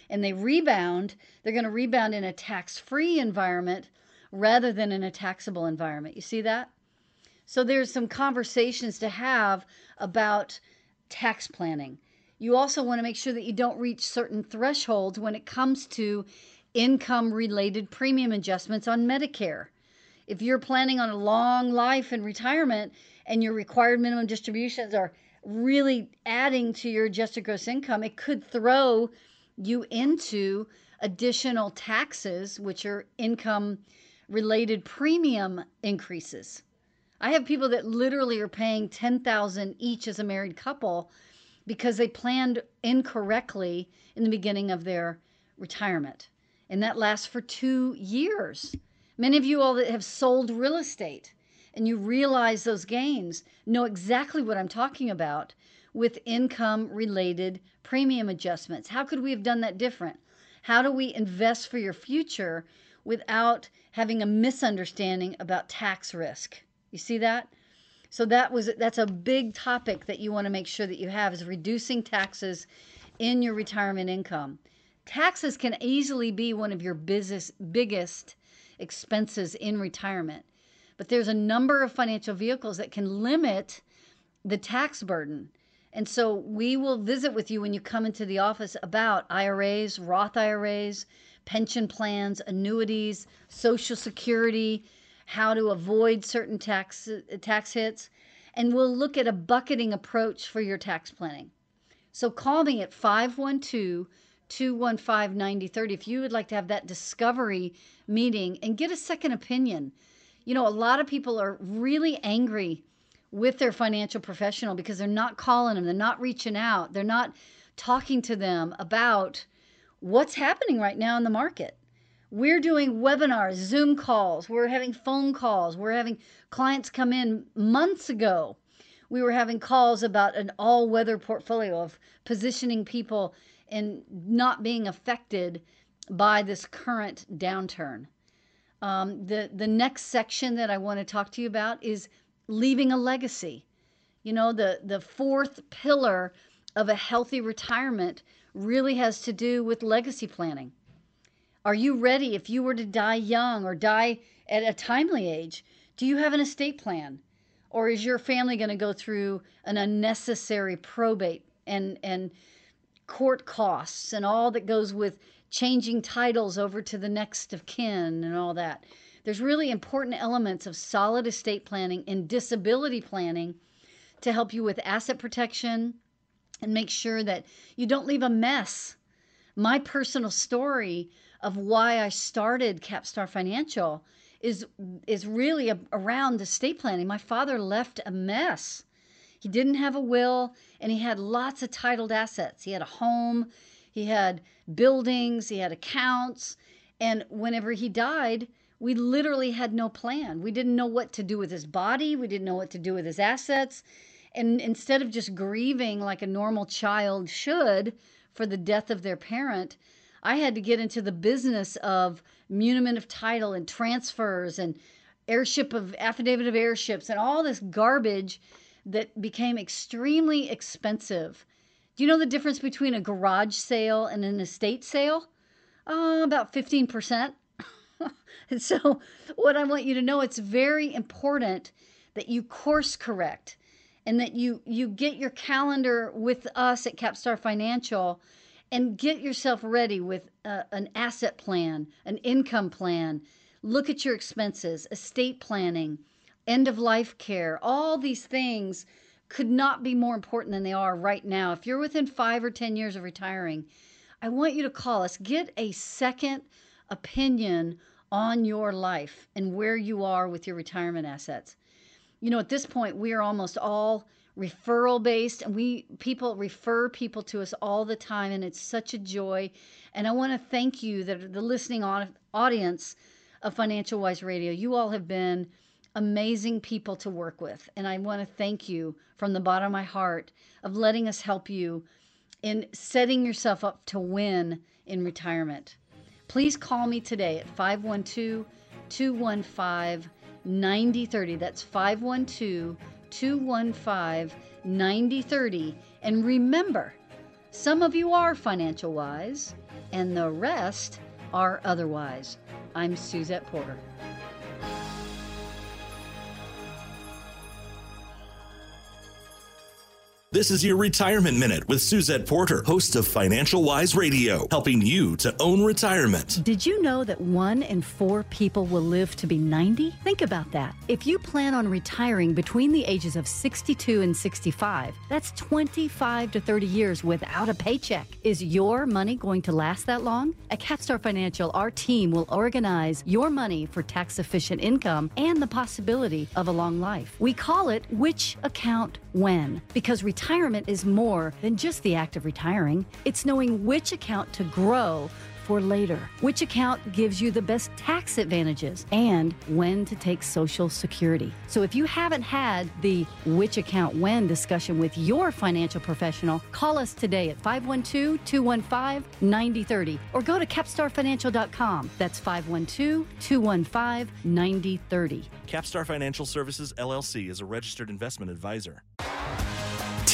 and 0.09 0.23
they 0.23 0.33
rebound, 0.33 1.15
they're 1.43 1.53
going 1.53 1.63
to 1.63 1.69
rebound 1.69 2.13
in 2.13 2.23
a 2.23 2.33
tax 2.33 2.77
free 2.77 3.19
environment 3.19 3.89
rather 4.31 4.71
than 4.71 4.91
in 4.91 5.03
a 5.03 5.11
taxable 5.11 5.65
environment? 5.65 6.15
You 6.15 6.21
see 6.21 6.41
that? 6.41 6.69
So 7.45 7.63
there's 7.63 7.91
some 7.91 8.07
conversations 8.07 8.99
to 8.99 9.09
have 9.09 9.65
about 9.97 10.59
tax 11.09 11.47
planning. 11.47 11.97
You 12.39 12.55
also 12.55 12.83
want 12.83 12.99
to 12.99 13.03
make 13.03 13.15
sure 13.15 13.33
that 13.33 13.45
you 13.45 13.53
don't 13.53 13.79
reach 13.79 14.05
certain 14.05 14.43
thresholds 14.43 15.17
when 15.17 15.33
it 15.33 15.45
comes 15.45 15.87
to 15.87 16.25
income 16.73 17.33
related 17.33 17.89
premium 17.89 18.31
adjustments 18.31 18.87
on 18.87 19.07
Medicare. 19.07 19.67
If 20.27 20.41
you're 20.41 20.59
planning 20.59 20.99
on 20.99 21.09
a 21.09 21.15
long 21.15 21.71
life 21.71 22.11
and 22.11 22.23
retirement 22.23 22.93
and 23.25 23.41
your 23.41 23.53
required 23.53 23.99
minimum 23.99 24.27
distributions 24.27 24.93
are 24.93 25.13
really 25.43 26.09
adding 26.25 26.73
to 26.73 26.89
your 26.89 27.05
adjusted 27.05 27.41
gross 27.41 27.67
income, 27.67 28.03
it 28.03 28.17
could 28.17 28.45
throw 28.51 29.09
you 29.57 29.85
into 29.89 30.67
additional 31.01 31.71
taxes, 31.71 32.59
which 32.59 32.85
are 32.85 33.07
income 33.17 33.79
related 34.29 34.85
premium 34.85 35.63
increases. 35.83 36.63
I 37.19 37.31
have 37.31 37.45
people 37.45 37.69
that 37.69 37.85
literally 37.85 38.39
are 38.39 38.47
paying 38.47 38.89
10,000 38.89 39.75
each 39.79 40.07
as 40.07 40.19
a 40.19 40.23
married 40.23 40.55
couple 40.55 41.09
because 41.65 41.97
they 41.97 42.07
planned 42.07 42.61
incorrectly 42.83 43.89
in 44.15 44.23
the 44.23 44.29
beginning 44.29 44.71
of 44.71 44.83
their 44.83 45.19
retirement. 45.57 46.29
And 46.69 46.83
that 46.83 46.97
lasts 46.97 47.25
for 47.25 47.41
2 47.41 47.95
years. 47.97 48.75
Many 49.17 49.37
of 49.37 49.45
you 49.45 49.61
all 49.61 49.73
that 49.75 49.89
have 49.89 50.03
sold 50.03 50.51
real 50.51 50.75
estate 50.75 51.33
and 51.73 51.87
you 51.87 51.97
realize 51.97 52.63
those 52.63 52.85
gains 52.85 53.43
know 53.65 53.85
exactly 53.85 54.41
what 54.41 54.57
I'm 54.57 54.67
talking 54.67 55.09
about 55.09 55.53
with 55.97 56.19
income 56.25 56.87
related 56.91 57.59
premium 57.81 58.29
adjustments. 58.29 58.87
How 58.87 59.03
could 59.03 59.19
we 59.19 59.31
have 59.31 59.41
done 59.41 59.61
that 59.61 59.79
different? 59.79 60.19
How 60.61 60.83
do 60.83 60.91
we 60.91 61.11
invest 61.11 61.69
for 61.69 61.79
your 61.79 61.91
future 61.91 62.65
without 63.03 63.67
having 63.93 64.21
a 64.21 64.27
misunderstanding 64.27 65.35
about 65.39 65.69
tax 65.69 66.13
risk? 66.13 66.61
You 66.91 66.99
see 66.99 67.17
that? 67.17 67.51
So 68.11 68.25
that 68.25 68.51
was 68.51 68.69
that's 68.77 68.99
a 68.99 69.07
big 69.07 69.55
topic 69.55 70.05
that 70.05 70.19
you 70.19 70.31
want 70.31 70.45
to 70.45 70.51
make 70.51 70.67
sure 70.67 70.85
that 70.85 70.99
you 70.99 71.09
have 71.09 71.33
is 71.33 71.43
reducing 71.43 72.03
taxes 72.03 72.67
in 73.17 73.41
your 73.41 73.55
retirement 73.55 74.07
income. 74.07 74.59
Taxes 75.07 75.57
can 75.57 75.75
easily 75.81 76.29
be 76.29 76.53
one 76.53 76.71
of 76.71 76.83
your 76.83 76.93
business 76.93 77.49
biggest 77.71 78.35
expenses 78.77 79.55
in 79.55 79.79
retirement. 79.79 80.45
But 80.95 81.09
there's 81.09 81.27
a 81.27 81.33
number 81.33 81.81
of 81.81 81.91
financial 81.91 82.35
vehicles 82.35 82.77
that 82.77 82.91
can 82.91 83.23
limit 83.23 83.81
the 84.45 84.59
tax 84.59 85.01
burden. 85.01 85.49
And 85.93 86.07
so 86.07 86.33
we 86.33 86.77
will 86.77 86.97
visit 86.97 87.33
with 87.33 87.49
you 87.49 87.61
when 87.61 87.73
you 87.73 87.79
come 87.79 88.05
into 88.05 88.25
the 88.25 88.39
office 88.39 88.75
about 88.83 89.25
IRAs, 89.29 89.99
Roth 89.99 90.37
IRAs, 90.37 91.05
pension 91.45 91.87
plans, 91.87 92.41
annuities, 92.45 93.25
Social 93.47 93.95
Security, 93.95 94.83
how 95.25 95.53
to 95.53 95.69
avoid 95.69 96.25
certain 96.25 96.59
tax 96.59 97.09
tax 97.41 97.73
hits, 97.73 98.09
and 98.53 98.73
we'll 98.73 98.95
look 98.95 99.17
at 99.17 99.27
a 99.27 99.33
bucketing 99.33 99.93
approach 99.93 100.47
for 100.47 100.61
your 100.61 100.77
tax 100.77 101.11
planning. 101.11 101.51
So 102.11 102.31
call 102.31 102.63
me 102.63 102.81
at 102.81 102.93
512 102.93 104.07
215 104.49 105.37
9030 105.37 105.93
if 105.93 106.07
you 106.07 106.21
would 106.21 106.31
like 106.31 106.47
to 106.47 106.55
have 106.55 106.67
that 106.67 106.87
discovery 106.87 107.73
meeting 108.07 108.57
and 108.63 108.77
get 108.77 108.91
a 108.91 108.97
second 108.97 109.31
opinion. 109.31 109.91
You 110.43 110.53
know, 110.53 110.67
a 110.67 110.69
lot 110.69 110.99
of 110.99 111.07
people 111.07 111.39
are 111.39 111.57
really 111.59 112.17
angry 112.23 112.83
with 113.31 113.57
their 113.57 113.71
financial 113.71 114.21
professional 114.21 114.75
because 114.75 114.97
they're 114.97 115.07
not 115.07 115.37
calling 115.37 115.75
them, 115.75 115.85
they're 115.85 115.93
not 115.93 116.19
reaching 116.19 116.55
out, 116.55 116.93
they're 116.93 117.03
not 117.03 117.35
talking 117.75 118.21
to 118.21 118.35
them 118.35 118.75
about 118.79 119.45
what's 119.99 120.35
happening 120.35 120.79
right 120.79 120.97
now 120.97 121.17
in 121.17 121.23
the 121.23 121.29
market. 121.29 121.77
We're 122.29 122.59
doing 122.59 122.95
webinars, 122.95 123.53
Zoom 123.53 123.95
calls, 123.95 124.49
we're 124.49 124.67
having 124.67 124.93
phone 124.93 125.33
calls, 125.33 125.77
we're 125.77 125.93
having 125.93 126.17
clients 126.49 126.89
come 126.89 127.13
in 127.13 127.45
months 127.55 128.09
ago. 128.09 128.57
We 129.09 129.21
were 129.21 129.31
having 129.31 129.59
calls 129.59 130.03
about 130.03 130.35
an 130.35 130.51
all 130.59 130.89
weather 130.89 131.17
portfolio 131.17 131.79
of 131.79 131.97
positioning 132.25 132.83
people 132.83 133.33
and 133.69 134.03
not 134.09 134.63
being 134.63 134.87
affected 134.87 135.61
by 136.09 136.41
this 136.41 136.65
current 136.65 137.25
downturn. 137.37 138.07
Um, 138.81 139.25
the 139.25 139.49
the 139.53 139.67
next 139.67 140.03
section 140.03 140.55
that 140.55 140.69
I 140.69 140.77
want 140.77 140.99
to 140.99 141.05
talk 141.05 141.31
to 141.31 141.41
you 141.41 141.47
about 141.47 141.83
is 141.83 142.09
leaving 142.47 142.91
a 142.91 142.97
legacy. 142.97 143.65
You 144.23 144.33
know, 144.33 144.51
the 144.53 144.79
the 144.83 145.01
fourth 145.01 145.69
pillar 145.69 146.33
of 146.75 146.89
a 146.89 146.95
healthy 146.95 147.41
retirement 147.41 148.23
really 148.53 148.95
has 148.95 149.21
to 149.21 149.33
do 149.33 149.63
with 149.63 149.83
legacy 149.83 150.27
planning. 150.27 150.71
Are 151.65 151.73
you 151.73 151.95
ready 151.95 152.33
if 152.35 152.49
you 152.49 152.63
were 152.63 152.75
to 152.75 152.85
die 152.85 153.15
young 153.15 153.65
or 153.65 153.75
die 153.75 154.19
at 154.47 154.63
a 154.63 154.73
timely 154.73 155.29
age? 155.29 155.65
Do 155.97 156.05
you 156.05 156.17
have 156.17 156.33
an 156.33 156.39
estate 156.39 156.77
plan? 156.77 157.19
Or 157.69 157.89
is 157.89 158.05
your 158.05 158.19
family 158.19 158.55
going 158.55 158.69
to 158.69 158.75
go 158.75 158.93
through 158.93 159.41
an 159.65 159.77
unnecessary 159.77 160.77
probate 160.77 161.43
and 161.65 161.99
and 162.01 162.31
court 163.05 163.45
costs 163.45 164.13
and 164.13 164.25
all 164.25 164.51
that 164.51 164.65
goes 164.65 164.93
with 164.93 165.17
changing 165.49 166.01
titles 166.01 166.57
over 166.57 166.81
to 166.81 166.97
the 166.97 167.09
next 167.09 167.51
of 167.51 167.65
kin 167.65 168.23
and 168.23 168.35
all 168.35 168.53
that? 168.53 168.85
There's 169.27 169.41
really 169.41 169.71
important 169.71 170.15
elements 170.15 170.65
of 170.65 170.77
solid 170.77 171.27
estate 171.27 171.65
planning 171.65 172.05
and 172.07 172.29
disability 172.29 173.01
planning 173.01 173.55
to 174.21 174.31
help 174.31 174.53
you 174.53 174.63
with 174.63 174.79
asset 174.85 175.19
protection 175.19 175.95
and 176.61 176.73
make 176.73 176.89
sure 176.89 177.21
that 177.23 177.45
you 177.75 177.85
don't 177.85 178.07
leave 178.07 178.23
a 178.23 178.29
mess. 178.29 178.95
My 179.53 179.79
personal 179.79 180.31
story 180.31 181.09
of 181.41 181.57
why 181.57 181.99
I 181.99 182.07
started 182.07 182.79
Capstar 182.81 183.27
Financial 183.27 184.05
is 184.39 184.65
is 185.07 185.27
really 185.27 185.67
a, 185.67 185.77
around 185.91 186.39
estate 186.39 186.79
planning. 186.79 187.05
My 187.05 187.17
father 187.17 187.59
left 187.59 187.99
a 188.05 188.11
mess. 188.11 188.85
He 189.37 189.49
didn't 189.49 189.75
have 189.75 189.97
a 189.97 189.99
will 189.99 190.55
and 190.79 190.89
he 190.89 190.99
had 190.99 191.19
lots 191.19 191.61
of 191.61 191.69
titled 191.69 192.13
assets. 192.13 192.63
He 192.63 192.71
had 192.71 192.81
a 192.81 192.85
home, 192.85 193.51
he 193.91 194.05
had 194.05 194.39
buildings, 194.73 195.49
he 195.49 195.57
had 195.57 195.73
accounts, 195.73 196.55
and 196.97 197.25
whenever 197.29 197.73
he 197.73 197.89
died, 197.89 198.47
we 198.79 198.93
literally 198.93 199.51
had 199.51 199.73
no 199.73 199.89
plan. 199.89 200.41
We 200.41 200.51
didn't 200.51 200.75
know 200.75 200.85
what 200.85 201.11
to 201.13 201.23
do 201.23 201.37
with 201.37 201.51
his 201.51 201.65
body, 201.65 202.15
we 202.15 202.27
didn't 202.27 202.45
know 202.45 202.55
what 202.55 202.69
to 202.71 202.79
do 202.79 202.93
with 202.93 203.05
his 203.05 203.19
assets. 203.19 203.83
And 204.35 204.61
instead 204.61 205.01
of 205.01 205.09
just 205.09 205.33
grieving 205.33 205.99
like 205.99 206.21
a 206.21 206.27
normal 206.27 206.65
child 206.65 207.29
should 207.29 207.93
for 208.33 208.45
the 208.45 208.57
death 208.57 208.91
of 208.91 209.01
their 209.01 209.17
parent, 209.17 209.77
I 210.21 210.35
had 210.35 210.53
to 210.55 210.61
get 210.61 210.79
into 210.79 211.01
the 211.01 211.11
business 211.11 211.75
of 211.77 212.21
muniment 212.51 212.97
of 212.97 213.07
title 213.07 213.53
and 213.53 213.67
transfers 213.67 214.59
and 214.59 214.77
heirship 215.27 215.73
of 215.73 215.95
affidavit 215.95 216.47
of 216.47 216.55
heirships 216.55 217.09
and 217.09 217.19
all 217.19 217.43
this 217.43 217.59
garbage 217.59 218.39
that 218.85 219.19
became 219.19 219.57
extremely 219.57 220.49
expensive. 220.49 221.45
Do 221.95 222.03
you 222.03 222.07
know 222.07 222.19
the 222.19 222.25
difference 222.25 222.59
between 222.59 222.93
a 222.93 223.01
garage 223.01 223.55
sale 223.55 224.05
and 224.05 224.23
an 224.23 224.39
estate 224.39 224.83
sale? 224.83 225.27
Uh, 225.85 226.21
about 226.23 226.53
15%. 226.53 227.33
and 228.49 228.61
so, 228.61 228.99
what 229.35 229.57
I 229.57 229.63
want 229.63 229.85
you 229.85 229.93
to 229.95 230.01
know, 230.01 230.21
it's 230.21 230.37
very 230.37 230.93
important 230.93 231.71
that 232.13 232.29
you 232.29 232.43
course 232.43 232.95
correct 232.95 233.57
and 234.05 234.19
that 234.19 234.33
you 234.33 234.61
you 234.65 234.87
get 234.87 235.17
your 235.17 235.29
calendar 235.31 236.11
with 236.13 236.47
us 236.55 236.87
at 236.87 236.95
Capstar 236.95 237.37
Financial 237.37 238.19
and 238.71 238.97
get 238.97 239.19
yourself 239.19 239.61
ready 239.63 239.99
with 239.99 240.29
a, 240.45 240.65
an 240.71 240.89
asset 240.95 241.37
plan, 241.37 241.87
an 242.05 242.17
income 242.17 242.69
plan. 242.69 243.21
Look 243.63 243.89
at 243.89 244.05
your 244.05 244.15
expenses, 244.15 244.87
estate 244.91 245.39
planning, 245.39 245.99
end 246.47 246.67
of 246.67 246.77
life 246.77 247.17
care. 247.17 247.59
All 247.61 247.97
these 247.97 248.25
things 248.25 248.85
could 249.29 249.49
not 249.49 249.83
be 249.83 249.93
more 249.93 250.15
important 250.15 250.53
than 250.53 250.63
they 250.63 250.73
are 250.73 250.95
right 250.95 251.25
now. 251.25 251.51
If 251.51 251.67
you're 251.67 251.79
within 251.79 252.07
five 252.07 252.43
or 252.43 252.51
10 252.51 252.75
years 252.75 252.95
of 252.95 253.03
retiring, 253.03 253.65
I 254.21 254.29
want 254.29 254.53
you 254.53 254.63
to 254.63 254.69
call 254.69 255.03
us. 255.03 255.17
Get 255.17 255.51
a 255.57 255.71
second 255.71 256.43
opinion 256.89 257.77
on 258.11 258.45
your 258.45 258.71
life 258.71 259.27
and 259.35 259.53
where 259.53 259.77
you 259.77 260.03
are 260.03 260.27
with 260.27 260.47
your 260.47 260.55
retirement 260.55 261.05
assets. 261.05 261.55
You 262.21 262.29
know, 262.29 262.39
at 262.39 262.49
this 262.49 262.65
point, 262.65 262.95
we 262.95 263.13
are 263.13 263.21
almost 263.21 263.57
all 263.57 264.07
referral 264.37 265.01
based 265.01 265.41
and 265.41 265.55
we 265.55 265.83
people 265.97 266.35
refer 266.35 266.89
people 266.89 267.23
to 267.23 267.41
us 267.41 267.53
all 267.61 267.85
the 267.85 267.95
time 267.95 268.31
and 268.31 268.43
it's 268.43 268.61
such 268.61 268.93
a 268.93 268.99
joy 268.99 269.49
and 269.95 270.07
i 270.07 270.11
want 270.11 270.31
to 270.31 270.49
thank 270.49 270.83
you 270.83 271.03
that 271.03 271.33
the 271.33 271.41
listening 271.41 271.83
audience 272.33 272.95
of 273.41 273.55
financial 273.55 273.99
wise 273.99 274.21
radio 274.21 274.51
you 274.51 274.75
all 274.75 274.91
have 274.91 275.07
been 275.07 275.47
amazing 275.95 276.61
people 276.61 276.95
to 276.95 277.09
work 277.09 277.41
with 277.41 277.67
and 277.75 277.87
i 277.87 277.97
want 277.97 278.21
to 278.21 278.35
thank 278.35 278.69
you 278.69 278.95
from 279.17 279.33
the 279.33 279.39
bottom 279.39 279.65
of 279.65 279.71
my 279.71 279.81
heart 279.81 280.31
of 280.63 280.77
letting 280.77 281.07
us 281.07 281.21
help 281.21 281.49
you 281.49 281.83
in 282.43 282.67
setting 282.71 283.25
yourself 283.25 283.63
up 283.63 283.83
to 283.87 283.99
win 283.99 284.61
in 284.85 285.03
retirement 285.03 285.77
please 286.27 286.57
call 286.57 286.87
me 286.87 286.99
today 286.99 287.39
at 287.39 287.47
512 287.49 288.45
215 288.89 290.09
9030 290.45 291.35
that's 291.35 291.61
512 291.61 292.77
215 293.09 294.31
9030. 294.63 295.75
And 296.01 296.25
remember, 296.25 296.93
some 297.51 297.81
of 297.81 297.95
you 297.95 298.13
are 298.13 298.35
financial 298.35 298.93
wise, 298.93 299.55
and 299.91 300.15
the 300.15 300.29
rest 300.29 300.99
are 301.33 301.61
otherwise. 301.63 302.37
I'm 302.75 302.95
Suzette 302.95 303.45
Porter. 303.47 303.77
This 310.37 310.51
is 310.51 310.63
your 310.63 310.77
Retirement 310.77 311.35
Minute 311.35 311.67
with 311.67 311.81
Suzette 311.81 312.27
Porter, 312.27 312.61
host 312.63 312.95
of 312.95 313.07
Financial 313.07 313.63
Wise 313.63 313.95
Radio, 313.95 314.47
helping 314.51 314.83
you 314.83 315.15
to 315.15 315.35
own 315.39 315.63
retirement. 315.63 316.43
Did 316.43 316.63
you 316.63 316.79
know 316.83 317.03
that 317.05 317.19
one 317.19 317.63
in 317.63 317.81
four 317.81 318.21
people 318.21 318.67
will 318.67 318.83
live 318.83 319.15
to 319.15 319.25
be 319.25 319.39
90? 319.39 319.95
Think 320.03 320.21
about 320.21 320.51
that. 320.51 320.75
If 320.89 321.07
you 321.07 321.17
plan 321.17 321.55
on 321.55 321.67
retiring 321.67 322.35
between 322.35 322.71
the 322.71 322.85
ages 322.85 323.15
of 323.15 323.27
62 323.27 324.03
and 324.03 324.15
65, 324.15 324.93
that's 325.09 325.31
25 325.31 326.31
to 326.33 326.39
30 326.39 326.67
years 326.67 327.03
without 327.03 327.49
a 327.49 327.55
paycheck. 327.55 328.07
Is 328.23 328.43
your 328.43 328.85
money 328.85 329.15
going 329.15 329.41
to 329.41 329.51
last 329.51 329.87
that 329.87 330.03
long? 330.03 330.35
At 330.51 330.59
Capstar 330.59 331.01
Financial, 331.01 331.49
our 331.55 331.71
team 331.71 332.11
will 332.11 332.27
organize 332.29 333.01
your 333.07 333.31
money 333.31 333.65
for 333.65 333.81
tax 333.81 334.19
efficient 334.19 334.61
income 334.61 335.09
and 335.17 335.41
the 335.41 335.47
possibility 335.47 336.27
of 336.35 336.47
a 336.47 336.51
long 336.51 336.79
life. 336.79 337.15
We 337.17 337.33
call 337.33 337.69
it 337.69 337.85
Which 337.89 338.37
Account 338.43 338.99
When. 339.17 339.61
Because 339.73 340.03
retirement 340.03 340.69
is 340.69 340.85
more 340.85 341.33
than 341.41 341.57
just 341.57 341.81
the 341.81 341.95
act 341.95 342.15
of 342.15 342.23
retiring, 342.23 342.85
it's 343.03 343.25
knowing 343.25 343.65
which 343.65 343.91
account 343.91 344.31
to 344.33 344.43
grow 344.43 345.09
for 345.47 345.61
later, 345.61 345.97
which 346.19 346.41
account 346.41 346.91
gives 346.91 347.21
you 347.21 347.31
the 347.31 347.41
best 347.41 347.71
tax 347.77 348.17
advantages, 348.17 348.85
and 348.91 349.33
when 349.47 349.85
to 349.85 349.95
take 349.95 350.21
Social 350.21 350.67
Security. 350.69 351.31
So 351.47 351.63
if 351.63 351.73
you 351.73 351.85
haven't 351.85 352.21
had 352.21 352.69
the 352.81 353.05
which 353.25 353.57
account 353.57 353.95
when 353.95 354.27
discussion 354.27 354.77
with 354.77 354.97
your 354.97 355.31
financial 355.31 355.79
professional, 355.79 356.41
call 356.51 356.77
us 356.77 356.93
today 356.93 357.29
at 357.29 357.37
512 357.41 358.23
215 358.25 359.09
9030 359.21 359.99
or 360.11 360.21
go 360.21 360.37
to 360.37 360.45
capstarfinancial.com. 360.45 361.89
That's 361.97 362.19
512 362.19 363.07
215 363.19 364.13
9030. 364.25 365.29
Capstar 365.47 365.85
Financial 365.85 366.25
Services 366.25 366.73
LLC 366.77 367.29
is 367.29 367.39
a 367.39 367.45
registered 367.45 367.89
investment 367.89 368.29
advisor. 368.29 368.83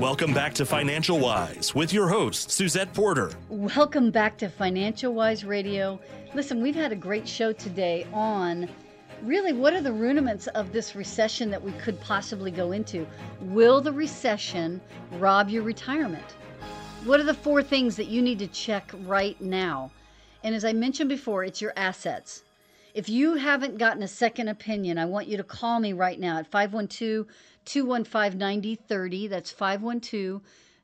Welcome 0.00 0.32
back 0.32 0.54
to 0.54 0.64
Financial 0.64 1.18
Wise 1.18 1.74
with 1.74 1.92
your 1.92 2.08
host, 2.08 2.50
Suzette 2.50 2.94
Porter. 2.94 3.32
Welcome 3.50 4.10
back 4.10 4.38
to 4.38 4.48
Financial 4.48 5.12
Wise 5.12 5.44
Radio. 5.44 6.00
Listen, 6.34 6.62
we've 6.62 6.74
had 6.74 6.90
a 6.90 6.96
great 6.96 7.28
show 7.28 7.52
today 7.52 8.06
on 8.14 8.66
really 9.22 9.52
what 9.52 9.74
are 9.74 9.82
the 9.82 9.92
rudiments 9.92 10.46
of 10.46 10.72
this 10.72 10.96
recession 10.96 11.50
that 11.50 11.62
we 11.62 11.72
could 11.72 12.00
possibly 12.00 12.50
go 12.50 12.72
into? 12.72 13.06
Will 13.42 13.82
the 13.82 13.92
recession 13.92 14.80
rob 15.18 15.50
your 15.50 15.64
retirement? 15.64 16.34
What 17.04 17.20
are 17.20 17.24
the 17.24 17.34
four 17.34 17.62
things 17.62 17.94
that 17.96 18.08
you 18.08 18.22
need 18.22 18.38
to 18.38 18.46
check 18.46 18.90
right 19.00 19.38
now? 19.38 19.90
And 20.42 20.54
as 20.54 20.64
I 20.64 20.72
mentioned 20.72 21.10
before, 21.10 21.44
it's 21.44 21.60
your 21.60 21.74
assets. 21.76 22.42
If 22.94 23.10
you 23.10 23.34
haven't 23.34 23.76
gotten 23.76 24.02
a 24.02 24.08
second 24.08 24.48
opinion, 24.48 24.96
I 24.96 25.04
want 25.04 25.28
you 25.28 25.36
to 25.36 25.44
call 25.44 25.78
me 25.78 25.92
right 25.92 26.18
now 26.18 26.38
at 26.38 26.50
512 26.50 27.26
215 27.64 28.38
9030. 28.38 29.28
That's 29.28 29.50
512 29.50 30.42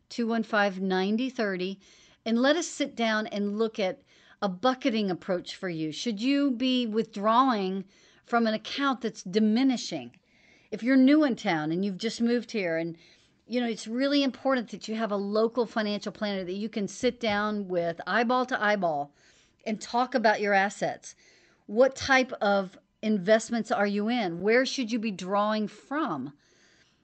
215 0.08 0.88
9030. 0.88 1.78
And 2.24 2.38
let 2.38 2.56
us 2.56 2.66
sit 2.66 2.96
down 2.96 3.26
and 3.28 3.58
look 3.58 3.78
at 3.78 4.02
a 4.42 4.48
bucketing 4.48 5.10
approach 5.10 5.56
for 5.56 5.68
you? 5.68 5.92
Should 5.92 6.20
you 6.20 6.50
be 6.50 6.86
withdrawing 6.86 7.84
from 8.24 8.46
an 8.46 8.54
account 8.54 9.00
that's 9.00 9.22
diminishing? 9.22 10.12
If 10.70 10.82
you're 10.82 10.96
new 10.96 11.24
in 11.24 11.36
town 11.36 11.72
and 11.72 11.84
you've 11.84 11.96
just 11.96 12.20
moved 12.20 12.52
here 12.52 12.76
and 12.76 12.96
you 13.48 13.60
know, 13.60 13.68
it's 13.68 13.86
really 13.86 14.24
important 14.24 14.70
that 14.70 14.88
you 14.88 14.96
have 14.96 15.12
a 15.12 15.16
local 15.16 15.66
financial 15.66 16.10
planner 16.10 16.42
that 16.42 16.52
you 16.54 16.68
can 16.68 16.88
sit 16.88 17.20
down 17.20 17.68
with 17.68 18.00
eyeball 18.04 18.44
to 18.46 18.62
eyeball 18.62 19.12
and 19.64 19.80
talk 19.80 20.16
about 20.16 20.40
your 20.40 20.52
assets. 20.52 21.14
What 21.66 21.94
type 21.94 22.32
of 22.40 22.76
investments 23.02 23.70
are 23.70 23.86
you 23.86 24.08
in? 24.08 24.40
Where 24.40 24.66
should 24.66 24.90
you 24.90 24.98
be 24.98 25.12
drawing 25.12 25.68
from? 25.68 26.32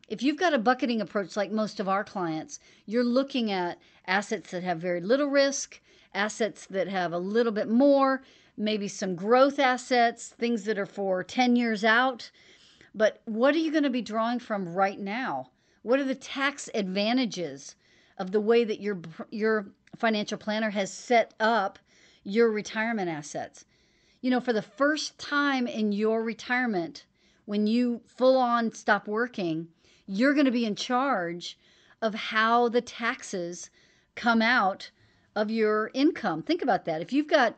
If 0.08 0.22
you've 0.22 0.36
got 0.36 0.52
a 0.52 0.58
bucketing 0.58 1.00
approach 1.00 1.36
like 1.36 1.52
most 1.52 1.80
of 1.80 1.88
our 1.88 2.04
clients, 2.04 2.58
you're 2.86 3.04
looking 3.04 3.50
at 3.50 3.78
assets 4.06 4.50
that 4.50 4.62
have 4.62 4.78
very 4.78 5.00
little 5.00 5.28
risk, 5.28 5.80
assets 6.12 6.66
that 6.66 6.88
have 6.88 7.12
a 7.12 7.18
little 7.18 7.52
bit 7.52 7.68
more, 7.68 8.22
maybe 8.56 8.88
some 8.88 9.14
growth 9.14 9.58
assets, 9.58 10.28
things 10.28 10.64
that 10.64 10.78
are 10.78 10.86
for 10.86 11.22
10 11.22 11.56
years 11.56 11.84
out. 11.84 12.30
But 12.94 13.22
what 13.24 13.54
are 13.54 13.58
you 13.58 13.70
going 13.70 13.84
to 13.84 13.90
be 13.90 14.02
drawing 14.02 14.38
from 14.38 14.74
right 14.74 14.98
now? 14.98 15.50
What 15.82 15.98
are 15.98 16.04
the 16.04 16.14
tax 16.14 16.68
advantages 16.74 17.76
of 18.18 18.32
the 18.32 18.40
way 18.40 18.64
that 18.64 18.80
your 18.80 19.00
your 19.30 19.72
financial 19.96 20.36
planner 20.36 20.70
has 20.70 20.92
set 20.92 21.32
up 21.40 21.78
your 22.22 22.50
retirement 22.50 23.08
assets? 23.08 23.64
You 24.20 24.30
know, 24.30 24.40
for 24.40 24.52
the 24.52 24.62
first 24.62 25.18
time 25.18 25.66
in 25.66 25.92
your 25.92 26.22
retirement, 26.22 27.06
when 27.46 27.66
you 27.66 28.02
full 28.06 28.36
on 28.36 28.72
stop 28.72 29.08
working, 29.08 29.68
you're 30.06 30.34
going 30.34 30.46
to 30.46 30.50
be 30.50 30.64
in 30.64 30.74
charge 30.74 31.58
of 32.00 32.14
how 32.14 32.68
the 32.68 32.80
taxes 32.80 33.70
come 34.14 34.42
out 34.42 34.90
of 35.34 35.50
your 35.50 35.90
income. 35.94 36.42
Think 36.42 36.62
about 36.62 36.84
that. 36.84 37.00
If 37.00 37.12
you've 37.12 37.28
got 37.28 37.56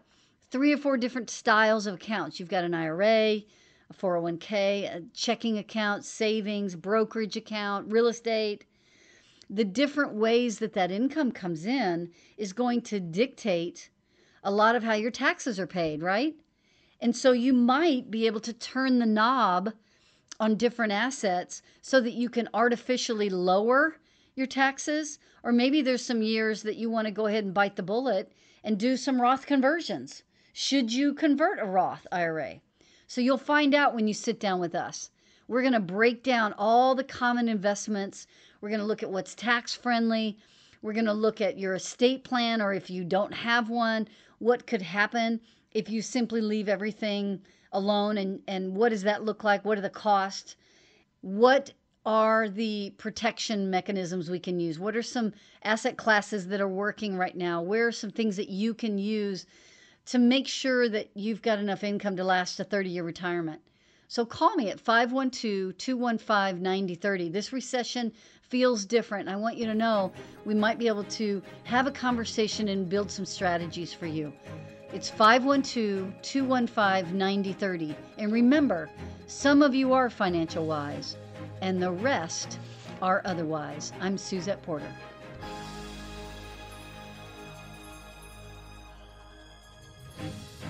three 0.50 0.72
or 0.72 0.76
four 0.76 0.96
different 0.96 1.30
styles 1.30 1.86
of 1.86 1.94
accounts, 1.94 2.38
you've 2.38 2.48
got 2.48 2.64
an 2.64 2.74
IRA, 2.74 3.40
a 3.90 3.94
401k, 3.94 4.84
a 4.84 5.02
checking 5.12 5.58
account, 5.58 6.04
savings, 6.04 6.76
brokerage 6.76 7.36
account, 7.36 7.90
real 7.90 8.06
estate. 8.06 8.64
The 9.50 9.64
different 9.64 10.14
ways 10.14 10.58
that 10.60 10.74
that 10.74 10.90
income 10.90 11.32
comes 11.32 11.66
in 11.66 12.10
is 12.36 12.52
going 12.52 12.82
to 12.82 13.00
dictate 13.00 13.90
a 14.42 14.50
lot 14.50 14.76
of 14.76 14.82
how 14.82 14.94
your 14.94 15.10
taxes 15.10 15.58
are 15.58 15.66
paid, 15.66 16.02
right? 16.02 16.34
And 17.00 17.16
so 17.16 17.32
you 17.32 17.52
might 17.52 18.10
be 18.10 18.26
able 18.26 18.40
to 18.40 18.52
turn 18.52 18.98
the 18.98 19.06
knob 19.06 19.72
on 20.40 20.56
different 20.56 20.92
assets 20.92 21.62
so 21.80 22.00
that 22.00 22.12
you 22.12 22.28
can 22.28 22.48
artificially 22.52 23.30
lower 23.30 23.96
your 24.34 24.46
taxes. 24.46 25.18
Or 25.42 25.52
maybe 25.52 25.82
there's 25.82 26.04
some 26.04 26.22
years 26.22 26.62
that 26.62 26.76
you 26.76 26.90
want 26.90 27.06
to 27.06 27.12
go 27.12 27.26
ahead 27.26 27.44
and 27.44 27.54
bite 27.54 27.76
the 27.76 27.82
bullet 27.82 28.32
and 28.62 28.78
do 28.78 28.96
some 28.96 29.20
Roth 29.20 29.46
conversions. 29.46 30.22
Should 30.52 30.92
you 30.92 31.14
convert 31.14 31.58
a 31.58 31.64
Roth 31.64 32.06
IRA? 32.10 32.60
So 33.06 33.20
you'll 33.20 33.38
find 33.38 33.74
out 33.74 33.94
when 33.94 34.08
you 34.08 34.14
sit 34.14 34.40
down 34.40 34.60
with 34.60 34.74
us. 34.74 35.10
We're 35.46 35.60
going 35.60 35.74
to 35.74 35.80
break 35.80 36.22
down 36.22 36.54
all 36.56 36.94
the 36.94 37.04
common 37.04 37.48
investments. 37.48 38.26
We're 38.60 38.70
going 38.70 38.80
to 38.80 38.86
look 38.86 39.02
at 39.02 39.10
what's 39.10 39.34
tax 39.34 39.74
friendly. 39.74 40.38
We're 40.80 40.94
going 40.94 41.04
to 41.04 41.12
look 41.12 41.40
at 41.40 41.58
your 41.58 41.74
estate 41.74 42.24
plan, 42.24 42.62
or 42.62 42.72
if 42.72 42.88
you 42.88 43.04
don't 43.04 43.34
have 43.34 43.68
one, 43.68 44.08
what 44.38 44.66
could 44.66 44.82
happen 44.82 45.40
if 45.74 45.90
you 45.90 46.00
simply 46.00 46.40
leave 46.40 46.68
everything 46.68 47.42
alone 47.72 48.16
and, 48.16 48.40
and 48.48 48.74
what 48.74 48.90
does 48.90 49.02
that 49.02 49.24
look 49.24 49.44
like? 49.44 49.64
What 49.64 49.76
are 49.76 49.82
the 49.82 49.90
costs? 49.90 50.56
What 51.20 51.72
are 52.06 52.48
the 52.48 52.94
protection 52.96 53.70
mechanisms 53.70 54.30
we 54.30 54.38
can 54.38 54.60
use? 54.60 54.78
What 54.78 54.96
are 54.96 55.02
some 55.02 55.32
asset 55.62 55.96
classes 55.96 56.48
that 56.48 56.60
are 56.60 56.68
working 56.68 57.16
right 57.16 57.36
now? 57.36 57.60
Where 57.60 57.88
are 57.88 57.92
some 57.92 58.10
things 58.10 58.36
that 58.36 58.48
you 58.48 58.74
can 58.74 58.98
use 58.98 59.46
to 60.06 60.18
make 60.18 60.46
sure 60.46 60.88
that 60.88 61.08
you've 61.14 61.42
got 61.42 61.58
enough 61.58 61.82
income 61.82 62.16
to 62.16 62.24
last 62.24 62.60
a 62.60 62.64
30 62.64 62.90
year 62.90 63.02
retirement. 63.02 63.60
So 64.08 64.24
call 64.24 64.54
me 64.54 64.70
at 64.70 64.78
512 64.78 65.76
215 65.78 66.62
9030. 66.62 67.30
This 67.30 67.52
recession 67.52 68.12
feels 68.42 68.84
different. 68.84 69.28
I 69.28 69.36
want 69.36 69.56
you 69.56 69.66
to 69.66 69.74
know 69.74 70.12
we 70.44 70.54
might 70.54 70.78
be 70.78 70.88
able 70.88 71.04
to 71.04 71.42
have 71.64 71.86
a 71.86 71.90
conversation 71.90 72.68
and 72.68 72.88
build 72.88 73.10
some 73.10 73.24
strategies 73.24 73.92
for 73.92 74.06
you. 74.06 74.32
It's 74.94 75.10
512 75.10 76.22
215 76.22 77.18
9030. 77.18 77.96
And 78.16 78.32
remember, 78.32 78.88
some 79.26 79.60
of 79.60 79.74
you 79.74 79.92
are 79.92 80.08
financial 80.08 80.66
wise, 80.66 81.16
and 81.60 81.82
the 81.82 81.90
rest 81.90 82.60
are 83.02 83.20
otherwise. 83.24 83.92
I'm 84.00 84.16
Suzette 84.16 84.62
Porter. 84.62 84.86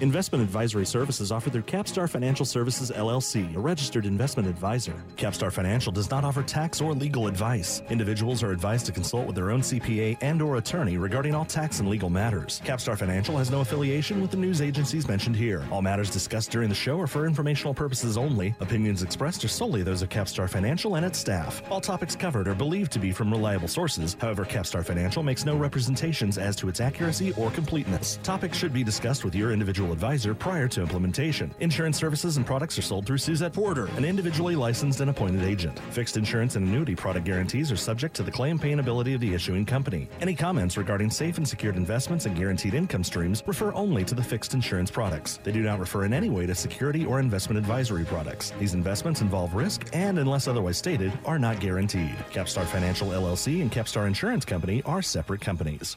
Investment 0.01 0.43
advisory 0.43 0.85
services 0.85 1.31
offered 1.31 1.53
through 1.53 1.63
Capstar 1.63 2.11
Financial 2.11 2.45
Services 2.45 2.91
LLC, 2.91 3.55
a 3.55 3.61
registered 3.61 4.07
investment 4.07 4.49
advisor. 4.49 4.95
Capstar 5.17 5.53
Financial 5.53 5.93
does 5.93 6.11
not 6.11 6.25
offer 6.25 6.43
tax 6.43 6.81
or 6.81 6.93
legal 6.95 7.29
advice. 7.29 7.81
Individuals 7.91 8.43
are 8.43 8.51
advised 8.51 8.87
to 8.87 8.93
consult 8.93 9.25
with 9.25 9.37
their 9.37 9.53
own 9.53 9.61
CPA 9.61 10.19
and 10.21 10.43
or 10.43 10.57
attorney 10.57 10.99
regarding 10.99 11.33
all 11.33 11.45
tax 11.45 11.79
and 11.79 11.89
legal 11.89 12.11
matters. 12.11 12.61
Capstar 12.65 12.99
Financial 12.99 13.39
has 13.39 13.53
no 13.53 13.61
affiliation 13.61 14.21
with 14.21 14.33
the 14.33 14.37
news 14.37 14.61
agencies 14.61 15.07
mentioned 15.07 15.37
here. 15.37 15.65
All 15.71 15.81
matters 15.81 16.11
discussed 16.11 16.51
during 16.51 16.69
the 16.69 16.75
show 16.75 17.01
are 17.01 17.07
for 17.07 17.25
informational 17.25 17.73
purposes 17.73 18.19
only. 18.19 18.53
Opinions 18.59 19.05
expressed 19.05 19.45
are 19.45 19.49
solely 19.49 19.85
those 19.85 20.03
of 20.03 20.09
Capstar 20.09 20.51
Financial 20.51 20.97
and 20.97 21.07
its 21.07 21.21
staff. 21.21 21.63
All 21.71 21.81
topics 21.81 22.17
covered 22.17 22.49
are 22.49 22.55
believed 22.55 22.91
to 22.93 22.99
be 22.99 23.13
from 23.13 23.31
reliable 23.31 23.69
sources. 23.69 24.17
However, 24.21 24.45
Capstar 24.45 24.85
Financial 24.85 25.23
makes 25.23 25.45
no 25.45 25.57
representations 25.57 26.37
as 26.37 26.57
to 26.57 26.69
its 26.69 26.81
accuracy 26.81 27.33
or 27.35 27.53
completeness. 27.53 28.19
Topics 28.25 28.59
should 28.59 28.73
be 28.73 28.83
discussed 28.83 29.25
with 29.25 29.37
your 29.37 29.53
individual 29.85 29.93
advisor 29.93 30.35
prior 30.35 30.69
to 30.69 30.81
implementation. 30.81 31.55
Insurance 31.61 31.99
services 31.99 32.37
and 32.37 32.47
products 32.47 32.79
are 32.79 32.83
sold 32.83 33.07
through 33.07 33.19
Suzette 33.19 33.53
Porter, 33.53 33.87
an 33.97 34.05
individually 34.05 34.57
licensed 34.57 35.01
and 35.01 35.11
appointed 35.11 35.45
agent. 35.45 35.79
Fixed 35.91 36.17
insurance 36.17 36.57
and 36.57 36.67
annuity 36.67 36.95
product 36.95 37.27
guarantees 37.27 37.71
are 37.71 37.77
subject 37.77 38.15
to 38.17 38.23
the 38.23 38.31
claim 38.31 38.59
paying 38.59 38.79
ability 38.79 39.15
of 39.15 39.21
the 39.21 39.35
issuing 39.35 39.67
company. 39.67 40.09
Any 40.21 40.35
comments 40.35 40.77
regarding 40.77 41.11
safe 41.11 41.37
and 41.37 41.47
secured 41.47 41.77
investments 41.77 42.27
and 42.27 42.37
guaranteed 42.37 42.75
income 42.75 43.05
streams 43.05 43.43
refer 43.47 43.73
only 43.75 44.05
to 44.05 44.15
the 44.15 44.23
fixed 44.23 44.55
insurance 44.55 44.91
products. 44.91 45.39
They 45.43 45.53
do 45.53 45.63
not 45.63 45.79
refer 45.79 46.05
in 46.05 46.15
any 46.15 46.31
way 46.31 46.47
to 46.47 46.55
security 46.55 47.05
or 47.05 47.21
investment 47.21 47.59
advisory 47.59 48.05
products. 48.05 48.53
These 48.59 48.75
investments 48.75 49.21
involve 49.21 49.55
risk 49.55 49.87
and, 49.93 50.19
unless 50.19 50.49
otherwise 50.49 50.79
stated, 50.79 51.13
are 51.25 51.39
not 51.39 51.61
guaranteed. 51.61 52.17
Capstar 52.33 52.65
Financial 52.67 53.09
LLC 53.09 53.61
and 53.61 53.71
Capstar 53.71 54.07
Insurance 54.07 54.45
Company 54.45 54.83
are 54.85 55.03
separate 55.03 55.41
companies. 55.41 55.97